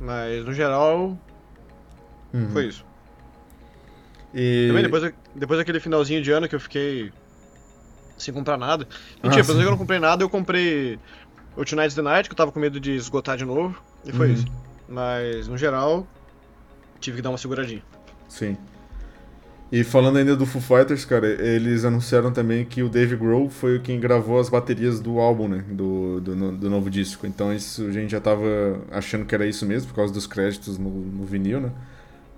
[0.00, 1.16] Mas no geral,
[2.34, 2.50] Uhum.
[2.50, 2.84] foi isso.
[4.34, 4.66] E...
[4.68, 7.10] Também depois, depois daquele finalzinho de ano que eu fiquei
[8.18, 8.86] sem comprar nada.
[8.90, 9.58] Ah, Mentira, depois sim.
[9.62, 10.98] que eu não comprei nada, eu comprei
[11.56, 13.80] o Tonight's the Night, que eu tava com medo de esgotar de novo.
[14.04, 14.34] E foi Uhum.
[14.34, 14.46] isso.
[14.88, 16.06] Mas no geral,
[17.00, 17.82] tive que dar uma seguradinha.
[18.28, 18.56] Sim.
[19.70, 23.78] E falando ainda do Foo Fighters, cara, eles anunciaram também que o Dave Grohl foi
[23.78, 25.62] quem gravou as baterias do álbum, né?
[25.68, 27.26] Do, do, do novo disco.
[27.26, 30.78] Então isso a gente já tava achando que era isso mesmo, por causa dos créditos
[30.78, 31.70] no, no vinil, né?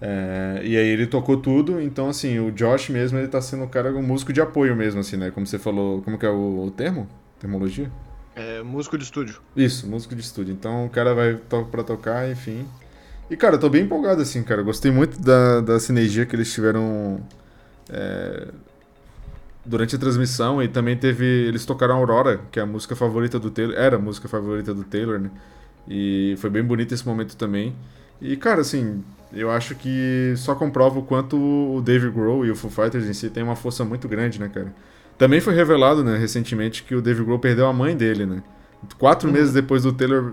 [0.03, 3.69] É, e aí ele tocou tudo, então assim, o Josh mesmo, ele tá sendo um
[3.69, 5.31] cara, um músico de apoio mesmo, assim, né?
[5.31, 7.07] Como você falou, como que é o, o termo?
[7.39, 7.91] Termologia?
[8.35, 9.41] É, músico de estúdio.
[9.55, 10.53] Isso, músico de estúdio.
[10.53, 12.67] Então o cara vai to pra tocar, enfim.
[13.31, 14.61] E cara, eu tô bem empolgado assim, cara.
[14.61, 17.21] Eu Gostei muito da, da sinergia que eles tiveram
[17.89, 18.49] é,
[19.65, 20.63] durante a transmissão.
[20.63, 21.25] E também teve.
[21.25, 23.77] Eles tocaram Aurora, que é a música favorita do Taylor.
[23.77, 25.31] Era a música favorita do Taylor, né?
[25.89, 27.75] E foi bem bonito esse momento também.
[28.21, 32.57] E, cara, assim, eu acho que só comprova o quanto o Dave Grohl e o
[32.57, 34.75] Foo Fighters em si tem uma força muito grande, né, cara?
[35.17, 38.43] Também foi revelado, né, recentemente, que o Dave Grohl perdeu a mãe dele, né?
[38.99, 39.35] Quatro uhum.
[39.35, 40.33] meses depois do Taylor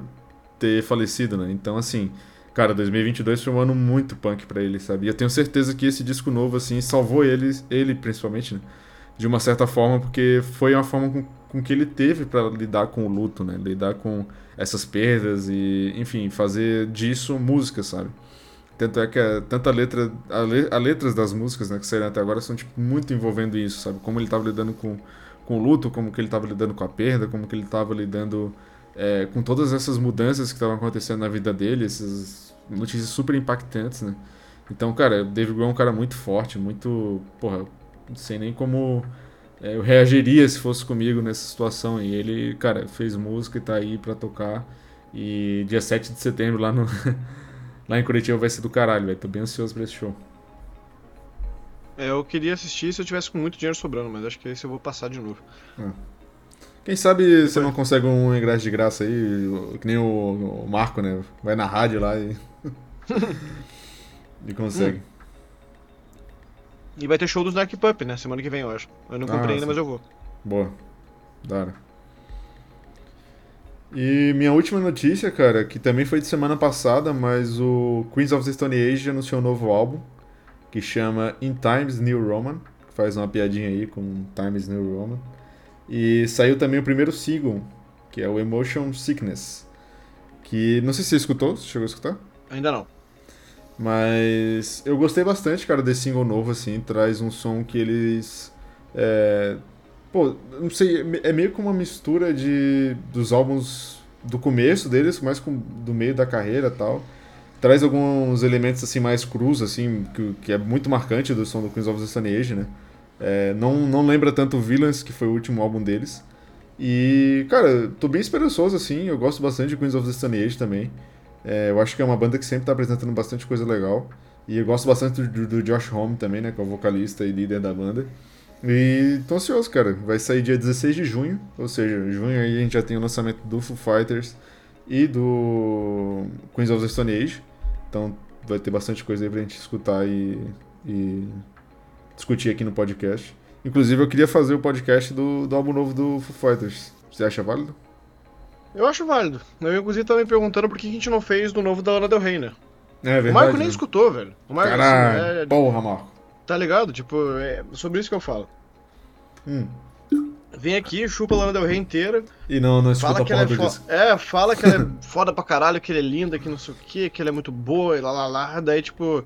[0.59, 1.51] ter falecido, né?
[1.51, 2.11] Então, assim,
[2.57, 5.05] cara, 2022 foi um ano muito punk para ele, sabe?
[5.05, 8.61] E eu tenho certeza que esse disco novo, assim, salvou ele, ele principalmente, né?
[9.15, 12.87] De uma certa forma, porque foi uma forma com, com que ele teve para lidar
[12.87, 13.55] com o luto, né?
[13.59, 14.25] Lidar com
[14.57, 18.09] essas perdas e, enfim, fazer disso música, sabe?
[18.75, 21.85] Tanto é que a, tanto a letra, a, le, a letras das músicas, né, que
[21.85, 23.99] saíram até agora são tipo, muito envolvendo isso, sabe?
[23.99, 24.97] Como ele estava lidando com,
[25.45, 27.93] com o luto, como que ele estava lidando com a perda, como que ele estava
[27.93, 28.51] lidando
[28.95, 34.01] é, com todas essas mudanças que estavam acontecendo na vida dele, essas notícias super impactantes,
[34.01, 34.15] né?
[34.69, 37.21] Então, cara, o David Grohl é um cara muito forte, muito.
[37.39, 37.65] Porra,
[38.09, 39.03] não sei nem como
[39.61, 42.01] é, eu reagiria se fosse comigo nessa situação.
[42.01, 44.65] E ele, cara, fez música e tá aí pra tocar.
[45.13, 46.85] E dia 7 de setembro lá no.
[47.87, 49.17] lá em Curitiba vai ser do caralho, velho.
[49.17, 50.15] Tô bem ansioso pra esse show.
[51.97, 54.63] É, eu queria assistir se eu tivesse com muito dinheiro sobrando, mas acho que esse
[54.63, 55.41] eu vou passar de novo.
[55.79, 55.91] Ah.
[56.85, 61.01] Quem sabe você não consegue um ingresso de graça aí, que nem o, o Marco,
[61.01, 61.21] né?
[61.43, 62.35] Vai na rádio lá e.
[64.47, 64.97] e consegue.
[64.97, 65.17] Hum.
[66.99, 68.17] E vai ter show dos Dark Pup, né?
[68.17, 68.89] Semana que vem, eu acho.
[69.09, 69.67] Eu não comprei ah, ainda, sim.
[69.67, 70.01] mas eu vou.
[70.43, 70.71] Boa.
[71.43, 71.73] Dara.
[73.95, 78.43] E minha última notícia, cara, que também foi de semana passada, mas o Queens of
[78.43, 79.99] the Stone Age anunciou um novo álbum
[80.71, 85.19] que chama In Times New Roman, que faz uma piadinha aí com Times New Roman.
[85.87, 87.61] E saiu também o primeiro single,
[88.11, 89.65] que é o Emotion Sickness.
[90.43, 92.17] Que não sei se você escutou, você chegou a escutar?
[92.49, 92.96] Ainda não.
[93.77, 96.79] Mas eu gostei bastante, cara, desse single novo, assim.
[96.79, 98.51] Traz um som que eles.
[98.95, 99.57] É...
[100.11, 105.39] Pô, não sei, é meio que uma mistura de dos álbuns do começo deles, mais
[105.39, 107.03] com, do meio da carreira tal.
[107.61, 111.69] Traz alguns elementos assim mais crus, assim, que, que é muito marcante do som do
[111.69, 112.65] Queens of the Stone Age, né?
[113.19, 116.23] É, não, não lembra tanto Villains, que foi o último álbum deles.
[116.79, 119.07] E, cara, tô bem esperançoso, assim.
[119.07, 120.91] Eu gosto bastante de Queens of the Stone Age também.
[121.43, 124.09] É, eu acho que é uma banda que sempre tá apresentando bastante coisa legal.
[124.47, 126.51] E eu gosto bastante do, do Josh Homme também, né?
[126.51, 128.05] Que é o vocalista e líder da banda.
[128.63, 129.93] E tô ansioso, cara.
[129.93, 131.39] Vai sair dia 16 de junho.
[131.57, 134.35] Ou seja, junho aí a gente já tem o lançamento do Foo Fighters
[134.87, 137.43] e do Queens of the Stone Age.
[137.89, 138.15] Então
[138.47, 140.39] vai ter bastante coisa aí pra gente escutar e,
[140.85, 141.27] e
[142.15, 143.35] discutir aqui no podcast.
[143.65, 146.93] Inclusive, eu queria fazer o podcast do, do álbum novo do Foo Fighters.
[147.11, 147.75] Você acha válido?
[148.77, 149.41] Eu acho válido.
[149.59, 152.07] Eu, inclusive, tava me perguntando por que a gente não fez do novo da Lana
[152.07, 152.51] Del Rey, né?
[153.03, 153.29] É verdade.
[153.29, 153.71] O Marco nem né?
[153.71, 154.35] escutou, velho.
[154.47, 155.45] O Marco, Caralho, assim, é...
[155.47, 156.11] porra, Marco.
[156.45, 156.93] Tá ligado?
[156.93, 158.47] Tipo, é sobre isso que eu falo.
[159.47, 159.67] Hum.
[160.55, 162.23] Vem aqui, chupa a Lana Del Rey inteira.
[162.47, 163.81] E não, não escuta fala que ela é, fo...
[163.87, 166.75] é, fala que ela é foda pra caralho, que ela é linda, que não sei
[166.75, 168.59] o que, que ela é muito boa e lá lá lá.
[168.59, 169.23] Daí, tipo.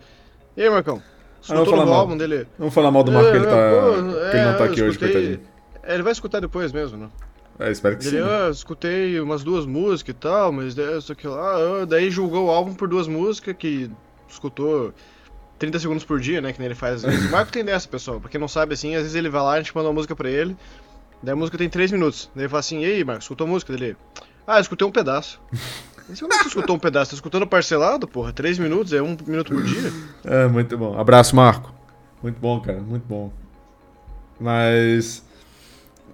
[0.56, 1.04] E aí, Marcão?
[1.42, 2.48] Escutou ah, no álbum dele.
[2.58, 4.68] Vamos falar mal do Marco, é, que ele, tá, pô, que ele não tá é,
[4.68, 5.42] aqui hoje, coitadinho.
[5.84, 7.10] É, ele vai escutar depois mesmo, né?
[7.62, 8.24] É, espero que ele, sim.
[8.24, 11.82] Ah, escutei umas duas músicas e tal, mas isso aqui lá.
[11.82, 13.90] Ah, daí julgou o álbum por duas músicas que
[14.28, 14.94] escutou
[15.60, 16.52] 30 segundos por dia, né?
[16.52, 17.04] Que nem ele faz.
[17.06, 18.20] O Marco tem dessa, pessoal.
[18.20, 20.16] Pra quem não sabe, assim, às vezes ele vai lá, a gente manda uma música
[20.16, 20.58] pra ele.
[21.22, 22.32] Daí a música tem 3 minutos.
[22.34, 23.96] Daí ele fala assim: E aí, Marco, escutou a música dele?
[24.48, 25.40] Ah, escutei um pedaço.
[26.10, 28.34] Você não escutou um pedaço, tá escutando parcelado, porra?
[28.34, 29.94] Três minutos, é um minuto por dia.
[30.26, 31.00] É, muito bom.
[31.00, 31.74] Abraço, Marco.
[32.22, 33.32] Muito bom, cara, muito bom.
[34.40, 35.24] Mas.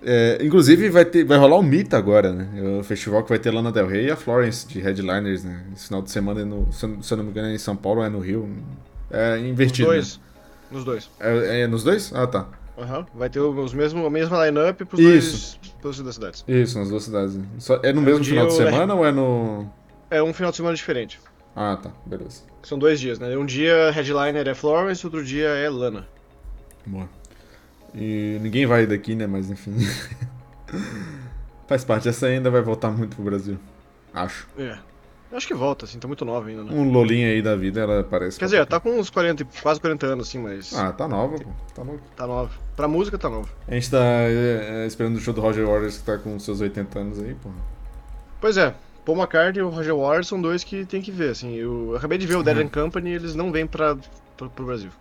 [0.04, 2.48] É, inclusive vai, ter, vai rolar o Mita agora, né?
[2.80, 5.66] O festival que vai ter Lana Del Rey e a Florence de headliners, né?
[5.76, 8.06] Esse final de semana, no, se eu não me engano, é em São Paulo ou
[8.06, 8.50] é no Rio.
[9.10, 9.88] É invertido.
[9.88, 10.18] Nos dois.
[10.18, 10.24] Né?
[10.72, 11.10] Nos dois.
[11.20, 12.14] É, é, nos dois?
[12.14, 12.48] Ah, tá.
[12.78, 13.06] Uhum.
[13.16, 15.60] Vai ter os mesmos, a mesma line-up pros Isso.
[15.82, 16.46] dois, duas cidades.
[16.48, 17.40] Isso, nas duas cidades.
[17.58, 19.68] Só, é no é mesmo final de semana ou é no.
[20.12, 21.20] É um final de semana diferente.
[21.56, 21.92] Ah, tá.
[22.06, 22.44] Beleza.
[22.62, 23.36] São dois dias, né?
[23.36, 26.08] Um dia headliner é Florence, outro dia é Lana.
[26.86, 27.10] Boa.
[27.94, 29.28] E ninguém vai daqui, né?
[29.28, 29.76] Mas enfim.
[31.68, 32.08] Faz parte.
[32.08, 33.58] Essa ainda vai voltar muito pro Brasil.
[34.14, 34.48] Acho.
[34.58, 34.78] É.
[35.32, 36.72] Acho que volta, assim, tá muito nova ainda, né?
[36.72, 38.40] Um lolinho aí da vida, ela parece.
[38.40, 40.74] Quer dizer, tá com uns 40, quase 40 anos, assim, mas.
[40.74, 41.50] Ah, tá nova, pô.
[41.76, 42.00] Tá nova.
[42.16, 42.52] Tá nova.
[42.78, 43.50] Pra música tá nova.
[43.68, 46.62] A gente tá é, é, esperando o show do Roger Waters que tá com seus
[46.62, 47.50] 80 anos aí, pô.
[48.40, 48.74] Pois é.
[49.06, 51.56] Paul McCartney e o Roger Waters são dois que tem que ver, assim.
[51.56, 52.70] Eu, eu acabei de ver o Dead uhum.
[52.70, 53.98] Company e eles não vêm pra,
[54.38, 54.92] pra, pro Brasil.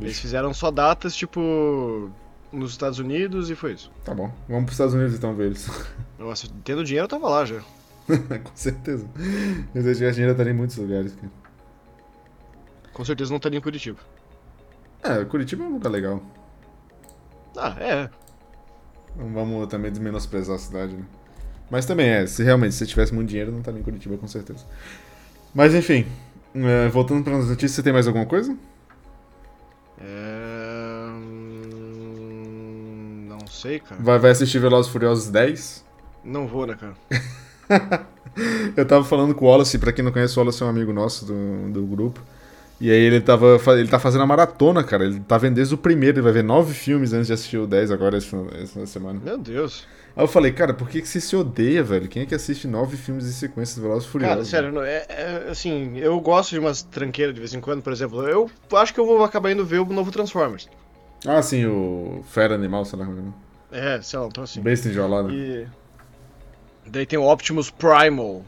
[0.00, 2.10] Eles fizeram só datas, tipo,
[2.52, 3.90] nos Estados Unidos e foi isso.
[4.04, 4.32] Tá bom.
[4.48, 5.68] Vamos pros Estados Unidos então ver eles.
[6.18, 7.60] Nossa, tendo dinheiro eu tava lá já.
[8.08, 9.06] Com certeza.
[9.16, 11.30] Se eu tivesse dinheiro, eu estaria em muitos lugares, cara.
[12.92, 13.98] Com certeza não estaria em Curitiba.
[15.02, 16.22] É, Curitiba é um lugar legal.
[17.56, 18.10] Ah, é.
[19.16, 21.04] Não vamos também desmenosprezar a cidade, né?
[21.70, 24.64] Mas também é, se realmente se tivesse muito dinheiro, não estaria em Curitiba, com certeza.
[25.54, 26.06] Mas enfim.
[26.54, 28.56] É, voltando para as notícias, você tem mais alguma coisa?
[30.00, 31.06] É...
[33.28, 34.00] Não sei, cara.
[34.00, 35.84] Vai, vai assistir Velozes Furiosos 10?
[36.24, 36.94] Não vou, né, cara?
[38.76, 40.92] Eu tava falando com o Wallace, pra quem não conhece, o Wallace é um amigo
[40.92, 42.20] nosso do, do grupo.
[42.80, 43.58] E aí ele tava.
[43.78, 45.04] Ele tá fazendo a maratona, cara.
[45.04, 47.66] Ele tá vendo desde o primeiro, ele vai ver nove filmes antes de assistir o
[47.66, 49.20] 10 agora essa, essa semana.
[49.22, 49.86] Meu Deus.
[50.16, 52.08] Aí eu falei, cara, por que, que você se odeia, velho?
[52.08, 54.36] Quem é que assiste nove filmes em sequência do Velozes e Furiosos?
[54.36, 57.82] Cara, sério, não- é, é, assim, eu gosto de umas tranqueiras de vez em quando,
[57.82, 58.22] por exemplo.
[58.28, 60.68] Eu acho que eu vou acabar indo ver o novo Transformers.
[61.26, 63.22] Ah, sim, o Fera Animal, sei lá como é.
[63.22, 63.34] nome.
[63.72, 64.60] É, sei lá, então assim.
[64.60, 65.32] Besta enjolada.
[65.32, 65.66] E.
[66.86, 68.42] Daí tem o Optimus Primal.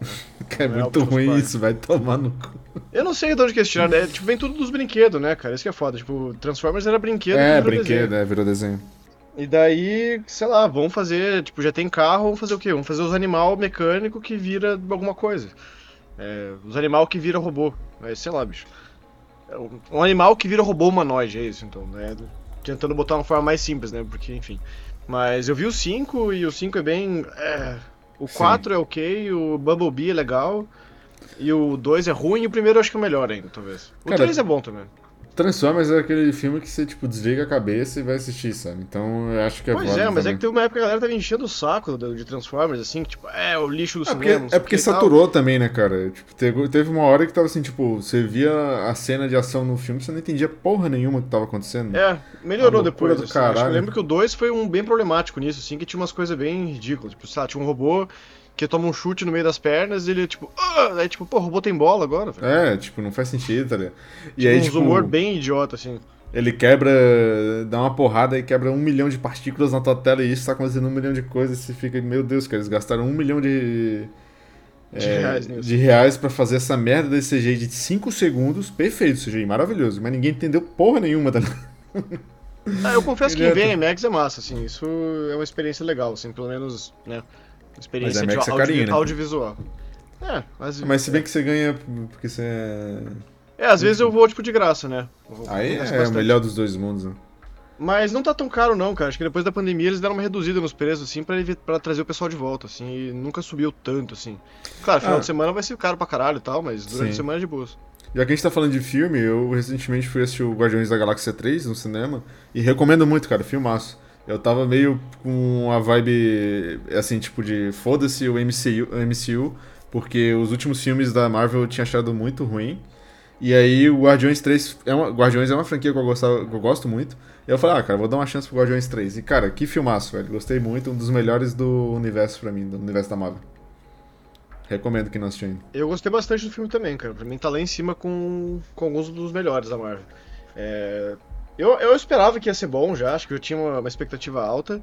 [0.50, 2.50] Que é é muito Optimus ruim isso, vai tomar no cu.
[2.92, 3.94] Eu não sei de onde que eles tiraram.
[3.94, 5.54] É, tipo, vem tudo dos brinquedos, né, cara?
[5.54, 5.96] Isso que é foda.
[5.98, 7.38] Tipo, Transformers era brinquedo.
[7.38, 8.14] É, brinquedo, desenho.
[8.20, 8.80] é, virou desenho.
[9.36, 11.42] E daí, sei lá, vão fazer.
[11.42, 12.72] Tipo, já tem carro, vão fazer o quê?
[12.72, 15.48] Vão fazer os animal mecânico que vira alguma coisa.
[16.18, 17.72] É, os animal que vira robô.
[18.02, 18.66] É, sei lá, bicho.
[19.48, 21.86] É um- animal que vira robô humanoide, é isso, então.
[21.86, 22.14] Né?
[22.62, 24.04] Tentando botar uma forma mais simples, né?
[24.08, 24.60] Porque, enfim.
[25.08, 27.24] Mas eu vi o 5 e o 5 é bem.
[27.36, 27.78] é,
[28.18, 28.34] o Sim.
[28.38, 30.66] 4 é ok, o Bumblebee é legal.
[31.38, 33.48] E o 2 é ruim e o primeiro eu acho que é o melhor ainda,
[33.48, 33.92] talvez.
[34.04, 34.84] O Cara, 3 é bom também.
[35.34, 38.78] Transformers é aquele filme que você, tipo, desliga a cabeça e vai assistir, sabe?
[38.88, 40.34] Então eu acho que é Pois é, mas é também.
[40.34, 43.10] que teve uma época que a galera tava enchendo o saco de Transformers, assim, que,
[43.10, 44.46] tipo, é o lixo do É porque, cinema.
[44.52, 44.94] é porque que e tal.
[44.94, 46.10] saturou também, né, cara?
[46.10, 48.52] Tipo, teve, teve uma hora que tava assim, tipo, você via
[48.88, 51.96] a cena de ação no filme, você não entendia porra nenhuma que tava acontecendo.
[51.96, 53.16] É, melhorou depois.
[53.16, 53.32] do assim.
[53.32, 53.68] Caralho.
[53.68, 56.36] eu lembro que o 2 foi um bem problemático nisso, assim, que tinha umas coisas
[56.36, 57.12] bem ridículas.
[57.12, 58.06] Tipo, sei lá, tinha um robô
[58.56, 60.94] que toma um chute no meio das pernas e ele, tipo, ah!
[60.98, 62.46] Aí, tipo, pô, o robô tem bola agora, velho.
[62.46, 63.94] É, tipo, não faz sentido, tá ligado?
[64.36, 66.00] E Tinha aí, uns tipo, humor bem idiota, assim.
[66.32, 66.90] ele quebra,
[67.68, 70.52] dá uma porrada e quebra um milhão de partículas na tua tela e isso tá
[70.52, 73.40] acontecendo um milhão de coisas e você fica, meu Deus, cara, eles gastaram um milhão
[73.40, 74.08] de...
[74.94, 75.68] De é, reais nisso.
[75.68, 80.12] de reais pra fazer essa merda desse CGI de 5 segundos, perfeito CGI, maravilhoso, mas
[80.12, 81.58] ninguém entendeu porra nenhuma, tá ligado?
[82.82, 84.84] Ah, eu confesso que em é- ver IMAX é massa, assim, isso
[85.30, 87.22] é uma experiência legal, assim, pelo menos, né,
[87.80, 88.92] experiência Mas de IMAX é audio- carinho, né?
[88.92, 89.56] audiovisual.
[90.20, 90.80] É, mas...
[90.82, 91.74] Mas se bem que você ganha
[92.10, 93.02] porque você é...
[93.58, 95.08] É, às vezes eu vou, tipo, de graça, né?
[95.48, 97.12] Aí gosto é o melhor dos dois mundos, né?
[97.78, 99.08] Mas não tá tão caro não, cara.
[99.08, 102.02] Acho que depois da pandemia eles deram uma reduzida nos preços, assim, pra, pra trazer
[102.02, 104.38] o pessoal de volta, assim, e nunca subiu tanto, assim.
[104.84, 105.20] Claro, final Ah.
[105.20, 107.12] de semana vai ser caro pra caralho e tal, mas durante Sim.
[107.12, 107.76] a semana é de boas.
[108.14, 110.96] Já que a gente tá falando de filme, eu recentemente fui assistir o Guardiões da
[110.98, 112.22] Galáxia 3 no cinema
[112.54, 113.98] e recomendo muito, cara, filmaço.
[114.26, 119.54] Eu tava meio com a vibe, assim, tipo de foda-se o MCU, MCU,
[119.90, 122.80] porque os últimos filmes da Marvel eu tinha achado muito ruim.
[123.40, 126.54] E aí o Guardiões 3 é uma, Guardiões é uma franquia que eu, gostava, que
[126.54, 127.16] eu gosto muito.
[127.46, 129.18] E eu falei, ah, cara, vou dar uma chance pro Guardiões 3.
[129.18, 130.28] E, cara, que filmaço, velho.
[130.28, 133.40] Gostei muito, um dos melhores do universo pra mim, do universo da Marvel.
[134.68, 135.60] Recomendo que não assistiu ainda.
[135.74, 137.12] Eu gostei bastante do filme também, cara.
[137.12, 140.04] Pra mim tá lá em cima com, com alguns dos melhores da Marvel.
[140.54, 141.16] É,
[141.62, 144.44] eu, eu esperava que ia ser bom já, acho que eu tinha uma, uma expectativa
[144.44, 144.82] alta.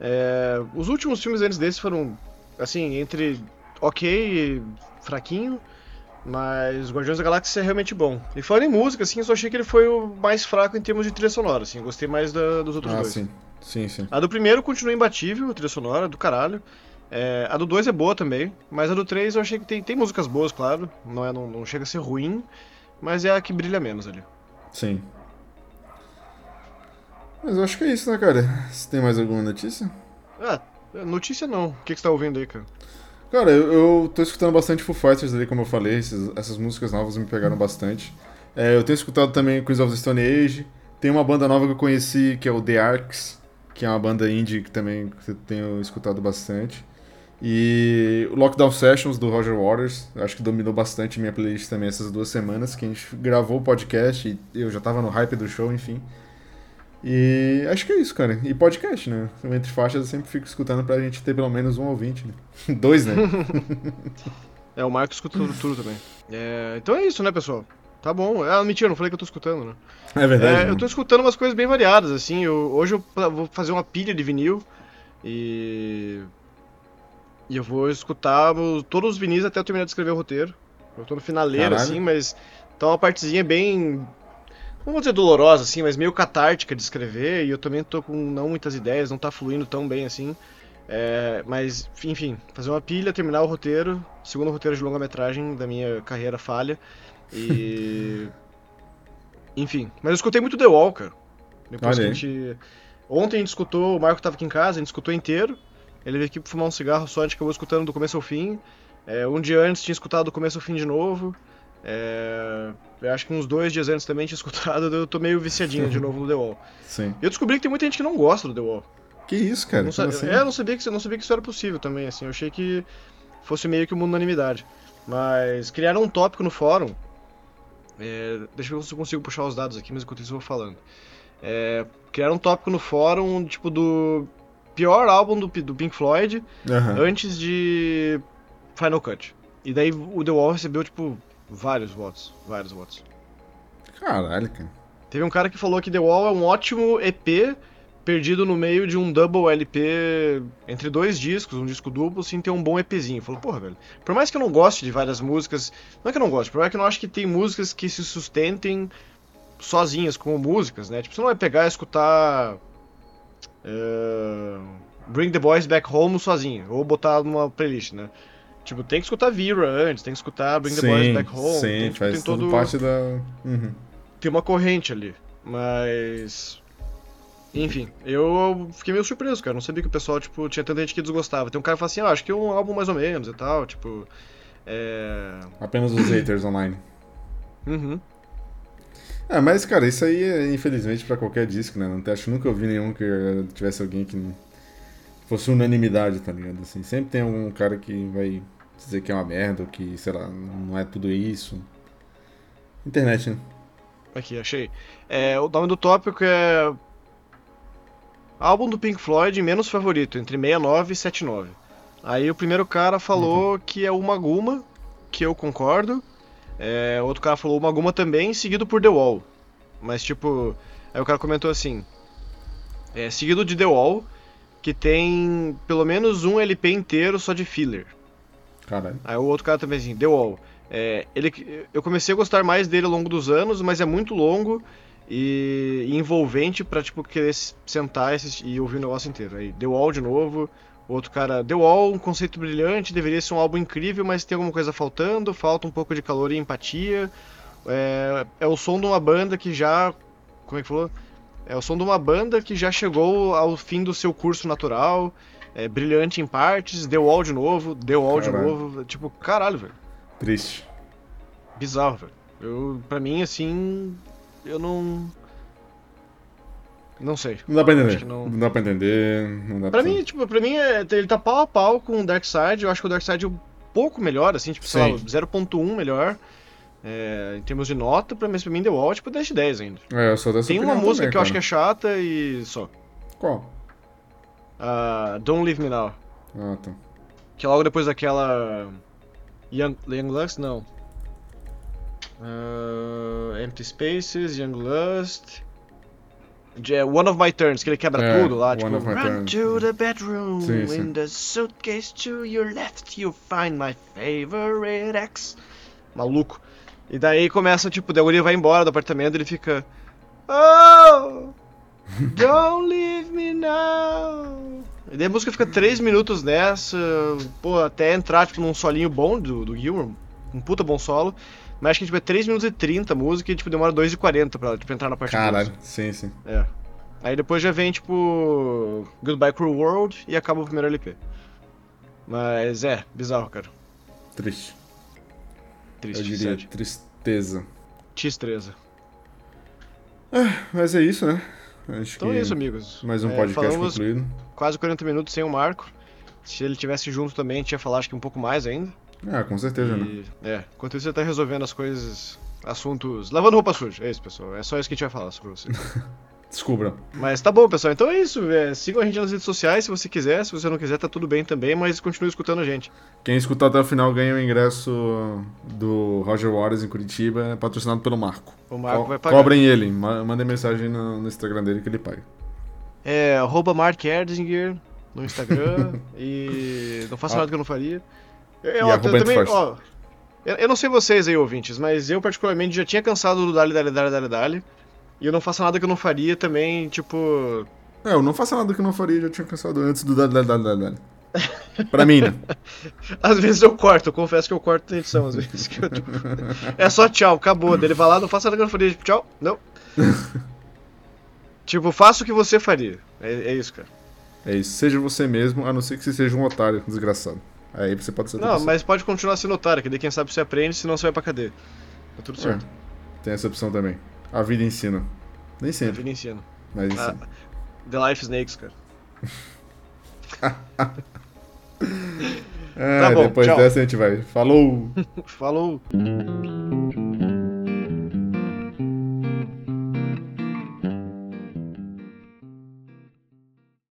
[0.00, 2.16] É, os últimos filmes antes desse foram,
[2.58, 3.40] assim, entre
[3.80, 4.62] ok e
[5.00, 5.60] fraquinho,
[6.24, 8.20] mas Guardiões da Galáxia é realmente bom.
[8.34, 10.80] E falando em música, assim, eu só achei que ele foi o mais fraco em
[10.80, 13.12] termos de trilha sonora, assim, gostei mais da- dos outros Ah, dois.
[13.12, 13.28] sim.
[13.60, 14.06] Sim, sim.
[14.10, 16.62] A do primeiro continua imbatível, a trilha sonora, do caralho.
[17.10, 19.82] É, a do 2 é boa também, mas a do 3 eu achei que tem,
[19.82, 20.90] tem músicas boas, claro.
[21.04, 22.42] Não, é, não, não chega a ser ruim,
[23.00, 24.22] mas é a que brilha menos ali.
[24.72, 25.00] Sim.
[27.46, 28.42] Mas eu acho que é isso, né, cara?
[28.72, 29.88] Você tem mais alguma notícia?
[30.40, 30.60] Ah,
[30.92, 31.68] notícia não.
[31.68, 32.64] O que, que você tá ouvindo aí, cara?
[33.30, 35.96] Cara, eu, eu tô escutando bastante Foo Fighters ali, como eu falei.
[35.98, 38.12] esses- essas músicas novas me pegaram bastante.
[38.56, 40.66] É, eu tenho escutado também Queens of the Stone Age.
[41.00, 43.40] Tem uma banda nova que eu conheci, que é o The Arcs,
[43.74, 46.84] que é uma banda indie que também eu tenho escutado bastante.
[47.40, 52.10] E o Lockdown Sessions do Roger Waters, acho que dominou bastante minha playlist também essas
[52.10, 55.46] duas semanas, que a gente gravou o podcast e eu já tava no hype do
[55.46, 56.00] show, enfim.
[57.08, 58.40] E acho que é isso, cara.
[58.42, 59.28] E podcast, né?
[59.44, 62.34] Eu, Entre faixas eu sempre fico escutando pra gente ter pelo menos um ouvinte, né?
[62.74, 63.14] Dois, né?
[64.76, 65.96] É, o Marco escuta tudo, tudo também.
[66.30, 67.64] É, então é isso, né, pessoal?
[68.02, 68.42] Tá bom.
[68.42, 69.72] Ah, mentira, não falei que eu tô escutando, né?
[70.14, 70.54] É verdade.
[70.54, 70.76] É, eu mano.
[70.76, 72.44] tô escutando umas coisas bem variadas, assim.
[72.44, 74.62] eu- hoje eu vou fazer uma pilha de vinil
[75.24, 76.20] e.
[77.48, 78.52] E eu vou escutar
[78.90, 80.52] todos os vinis até eu terminar de escrever o roteiro.
[80.98, 81.82] Eu tô no finaleiro, Caralho.
[81.90, 82.36] assim, mas
[82.78, 84.06] tá uma partezinha bem.
[84.86, 87.44] Não vou dizer dolorosa, assim, mas meio catártica de escrever.
[87.44, 90.36] E eu também tô com não muitas ideias, não tá fluindo tão bem assim.
[90.88, 96.00] É, mas, enfim, fazer uma pilha, terminar o roteiro, segundo roteiro de longa-metragem da minha
[96.02, 96.78] carreira falha.
[97.32, 98.28] E.
[99.56, 101.12] Enfim, mas eu escutei muito The Wall, cara.
[101.70, 102.14] Depois que Olha a aí.
[102.14, 102.56] gente.
[103.08, 105.58] Ontem a gente escutou, o Marco tava aqui em casa, a gente escutou inteiro.
[106.04, 108.20] Ele veio aqui pra fumar um cigarro só, a gente acabou escutando do começo ao
[108.20, 108.60] fim.
[109.06, 111.34] É, um dia antes tinha escutado do começo ao fim de novo.
[111.88, 115.88] É, eu acho que uns dois dias antes também tinha escutado, eu tô meio viciadinho
[115.88, 116.58] de novo no The Wall.
[116.84, 117.14] Sim.
[117.22, 118.82] Eu descobri que tem muita gente que não gosta do The Wall.
[119.28, 119.84] Que isso, cara?
[119.84, 120.26] Não sa- assim?
[120.28, 122.24] É, eu não sabia, que, não sabia que isso era possível também, assim.
[122.24, 122.84] Eu achei que
[123.44, 124.66] fosse meio que uma unanimidade.
[125.06, 126.92] Mas criaram um tópico no fórum.
[128.00, 130.38] é, deixa eu ver se eu consigo puxar os dados aqui, mas enquanto isso eu
[130.38, 130.76] vou falando.
[131.42, 134.26] É, criaram um tópico no fórum, tipo, do
[134.74, 136.42] pior álbum do, do Pink Floyd
[137.00, 138.20] antes de
[138.74, 139.34] Final Cut.
[139.64, 141.16] E daí o The Wall recebeu, tipo,
[141.48, 142.32] vários votos.
[142.46, 143.02] Vários votos.
[143.98, 144.70] Caralho, cara.
[145.10, 147.56] Teve um cara que falou que The Wall é um ótimo EP
[148.04, 152.50] perdido no meio de um double LP entre dois discos, um disco duplo, sem ter
[152.50, 153.20] um bom EPzinho.
[153.20, 153.76] Falou, porra, velho.
[154.04, 155.72] Por mais que eu não goste de várias músicas,
[156.04, 157.72] não é que eu não goste, por mais que eu não acho que tem músicas
[157.72, 158.88] que se sustentem
[159.58, 161.02] sozinhas como músicas, né?
[161.02, 162.56] Tipo, você não vai pegar e escutar
[163.64, 164.58] eh,
[165.08, 168.08] Bring the Boys Back Home sozinho, ou botar numa playlist, né?
[168.66, 171.54] Tipo, tem que escutar Vira antes, tem que escutar Bring the Boys Back Home.
[171.54, 173.20] sim, tem, tipo, faz tem todo parte da...
[173.44, 173.72] Uhum.
[174.20, 175.14] tem uma corrente ali.
[175.44, 176.60] Mas.
[177.54, 179.54] Enfim, eu fiquei meio surpreso, cara.
[179.54, 181.48] Não sabia que o pessoal, tipo, tinha tanta gente que desgostava.
[181.50, 183.28] Tem um cara que fala assim, ah, acho que é um álbum mais ou menos
[183.28, 184.06] e tal, tipo.
[184.66, 185.38] É.
[185.60, 186.76] Apenas os haters online.
[187.66, 187.98] Uhum.
[189.28, 191.86] É, mas, cara, isso aí é infelizmente pra qualquer disco, né?
[191.88, 193.04] Não te- acho que nunca ouvi nenhum que
[193.54, 194.34] tivesse alguém que não-
[195.28, 196.58] fosse unanimidade, tá ligado?
[196.62, 198.42] Assim, sempre tem algum cara que vai
[198.76, 201.60] dizer que é uma merda, que, sei lá, não é tudo isso.
[202.86, 203.38] Internet, né?
[204.14, 204.70] Aqui, achei.
[205.08, 206.72] É, o nome do tópico é.
[208.38, 211.50] Álbum do Pink Floyd menos favorito, entre 69 e 79.
[212.02, 214.62] Aí o primeiro cara falou que é o Maguma,
[215.10, 216.02] que eu concordo.
[216.58, 219.22] É, outro cara falou o Maguma também, seguido por The Wall.
[219.80, 220.54] Mas tipo,
[220.94, 221.84] aí o cara comentou assim:
[222.94, 224.04] é, seguido de The Wall,
[224.62, 227.86] que tem pelo menos um LP inteiro só de filler.
[228.66, 228.98] Caralho.
[229.04, 230.38] Aí o outro cara também assim, The Wall.
[230.70, 234.14] É, ele, eu comecei a gostar mais dele ao longo dos anos, mas é muito
[234.14, 234.62] longo
[235.08, 239.36] e, envolvente pra, tipo, querer sentar e, e ouvir o negócio inteiro.
[239.36, 240.50] Aí, The Wall de novo.
[240.88, 244.52] Outro cara, The Wall, um conceito brilhante, deveria ser um álbum incrível, mas tem alguma
[244.52, 247.10] coisa faltando, falta um pouco de calor e empatia.
[247.66, 249.92] É, é o som de uma banda que já.
[250.46, 250.88] Como é que falou?
[251.44, 255.12] É o som de uma banda que já chegou ao fim do seu curso natural.
[255.58, 258.84] É brilhante em partes, The Wall de novo, The Wall de novo.
[258.84, 259.72] Tipo, caralho, velho.
[260.18, 260.68] Triste.
[261.58, 262.12] Bizarro, velho.
[262.42, 263.96] Eu, pra mim, assim,
[264.44, 265.10] eu não.
[267.00, 267.38] Não sei.
[267.48, 268.04] Não dá pra entender.
[268.04, 268.38] não- Não...
[268.38, 269.28] dá pra entender.
[269.48, 272.02] Não dá Pra pra mim, tipo, pra mim, é, ele tá pau a pau com
[272.02, 272.62] o Darkseid.
[272.62, 273.38] Eu acho que o Darkseid é um
[273.72, 275.04] pouco melhor, assim, tipo, sei lá, Sim.
[275.06, 276.18] 0.1 melhor.
[276.84, 279.60] É, em termos de nota, pra mim, pra mim The Wall tipo 10 de 10
[279.62, 279.80] ainda.
[279.92, 282.44] É, eu sou dessa Tem uma música também, que eu acho que é chata e
[282.44, 282.68] só.
[283.18, 283.55] Qual?
[284.58, 285.92] Ah, Don't Leave Me Now.
[286.38, 286.72] Ah, tá.
[287.36, 288.70] Que é logo depois daquela.
[289.52, 290.38] Young, Young Lust?
[290.40, 290.64] Não.
[292.22, 295.42] Ah, Empty Spaces, Young Lust.
[296.62, 298.70] Je- One of My Turns, que ele quebra É, tudo lá, tipo.
[298.70, 299.30] Run Turns.
[299.32, 300.80] to the bedroom, Sim, sim.
[300.80, 305.36] in the suitcase to your left, you find my favorite ex.
[305.94, 306.40] Maluco.
[306.88, 309.66] E daí começa, tipo, daí o Uri vai embora do apartamento e ele fica.
[310.28, 311.28] Oh!
[312.16, 314.45] Don't leave me now!
[314.90, 316.76] E daí a música fica 3 minutos nessa,
[317.42, 319.90] pô, até entrar tipo, num solinho bom do, do Gilmour,
[320.32, 321.14] um puta bom solo.
[321.60, 323.94] Mas acho que tipo, é 3 minutos e 30 a música e tipo, demora 2
[323.94, 326.12] e 40 pra tipo, entrar na parte Caralho, sim, sim.
[326.24, 326.44] É.
[327.02, 330.94] Aí depois já vem, tipo, Goodbye Cruel World e acaba o primeiro LP.
[332.06, 333.48] Mas é, bizarro, cara.
[334.14, 334.54] Triste.
[335.80, 336.48] Triste, eu diria sad.
[336.48, 337.44] tristeza.
[337.96, 338.52] X13.
[340.52, 341.20] Mas é isso, né?
[341.68, 342.80] Acho Então que é isso, amigos.
[342.82, 344.06] mais um É, podcast falamos concluído.
[344.36, 345.66] Quase 40 minutos sem o Marco.
[346.22, 348.72] Se ele tivesse junto também, a gente ia falar acho que um pouco mais ainda.
[349.08, 349.84] Ah, com certeza, né?
[349.86, 353.10] E, é, enquanto isso, ele tá resolvendo as coisas, assuntos.
[353.10, 353.84] Lavando roupa suja.
[353.84, 354.36] É isso, pessoal.
[354.36, 355.48] É só isso que a gente vai falar sobre você.
[356.28, 356.74] Descubra.
[356.92, 357.72] mas tá bom, pessoal.
[357.72, 358.28] Então é isso.
[358.30, 360.24] É, sigam a gente nas redes sociais se você quiser.
[360.24, 361.54] Se você não quiser, tá tudo bem também.
[361.54, 362.70] Mas continue escutando a gente.
[363.04, 367.96] Quem escutar até o final ganha o ingresso do Roger Waters em Curitiba, patrocinado pelo
[367.96, 368.34] Marco.
[368.50, 369.16] O Marco Co- vai pagar.
[369.16, 372.02] Cobrem ele, ma- mandem mensagem no, no Instagram dele que ele paga.
[372.88, 374.54] É, arroba Mark Erdinger
[374.94, 375.72] no Instagram.
[375.98, 377.18] e não faça Ah.
[377.18, 377.82] nada que eu não faria.
[378.44, 379.56] Eu, também, ó,
[380.24, 383.52] eu, eu não sei vocês aí, ouvintes, mas eu particularmente já tinha cansado do Dali,
[383.52, 384.44] Dali, Dali, Dali, Dali.
[385.00, 387.44] E eu não faço nada que eu não faria também, tipo.
[387.84, 390.14] É, eu não faço nada que eu não faria, já tinha cansado antes do Dali
[390.14, 390.76] Dali Dali Dali.
[391.70, 392.14] Pra mim, né?
[393.02, 395.46] Às vezes eu corto, eu confesso que eu corto na edição, às vezes.
[395.48, 395.90] que eu, tipo,
[396.58, 397.56] é só tchau, acabou.
[397.56, 399.38] Daí Ele vai lá, não faça nada que eu não faria, tipo, tchau, não.
[401.46, 402.78] Tipo, faça o que você faria.
[403.00, 403.68] É, é isso, cara.
[404.26, 404.50] É isso.
[404.50, 407.22] Seja você mesmo, a não ser que você seja um otário, desgraçado.
[407.54, 408.18] Aí você pode ser.
[408.18, 410.92] Não, mas pode continuar sendo otário, que daí quem sabe você aprende, senão você vai
[410.92, 411.32] pra cadeia.
[411.96, 412.22] Tá tudo é.
[412.22, 412.44] certo.
[412.44, 413.78] É, tem essa opção também.
[414.12, 414.84] A vida ensina.
[415.40, 415.74] Nem sempre.
[415.74, 416.20] A vida ensina.
[416.52, 416.98] Mas ah, ensina.
[417.00, 417.70] A...
[417.70, 418.52] The Life Snakes, cara.
[422.56, 423.36] é, tá bom, depois tchau.
[423.36, 424.02] dessa a gente vai.
[424.02, 424.70] Falou!
[425.06, 425.62] Falou!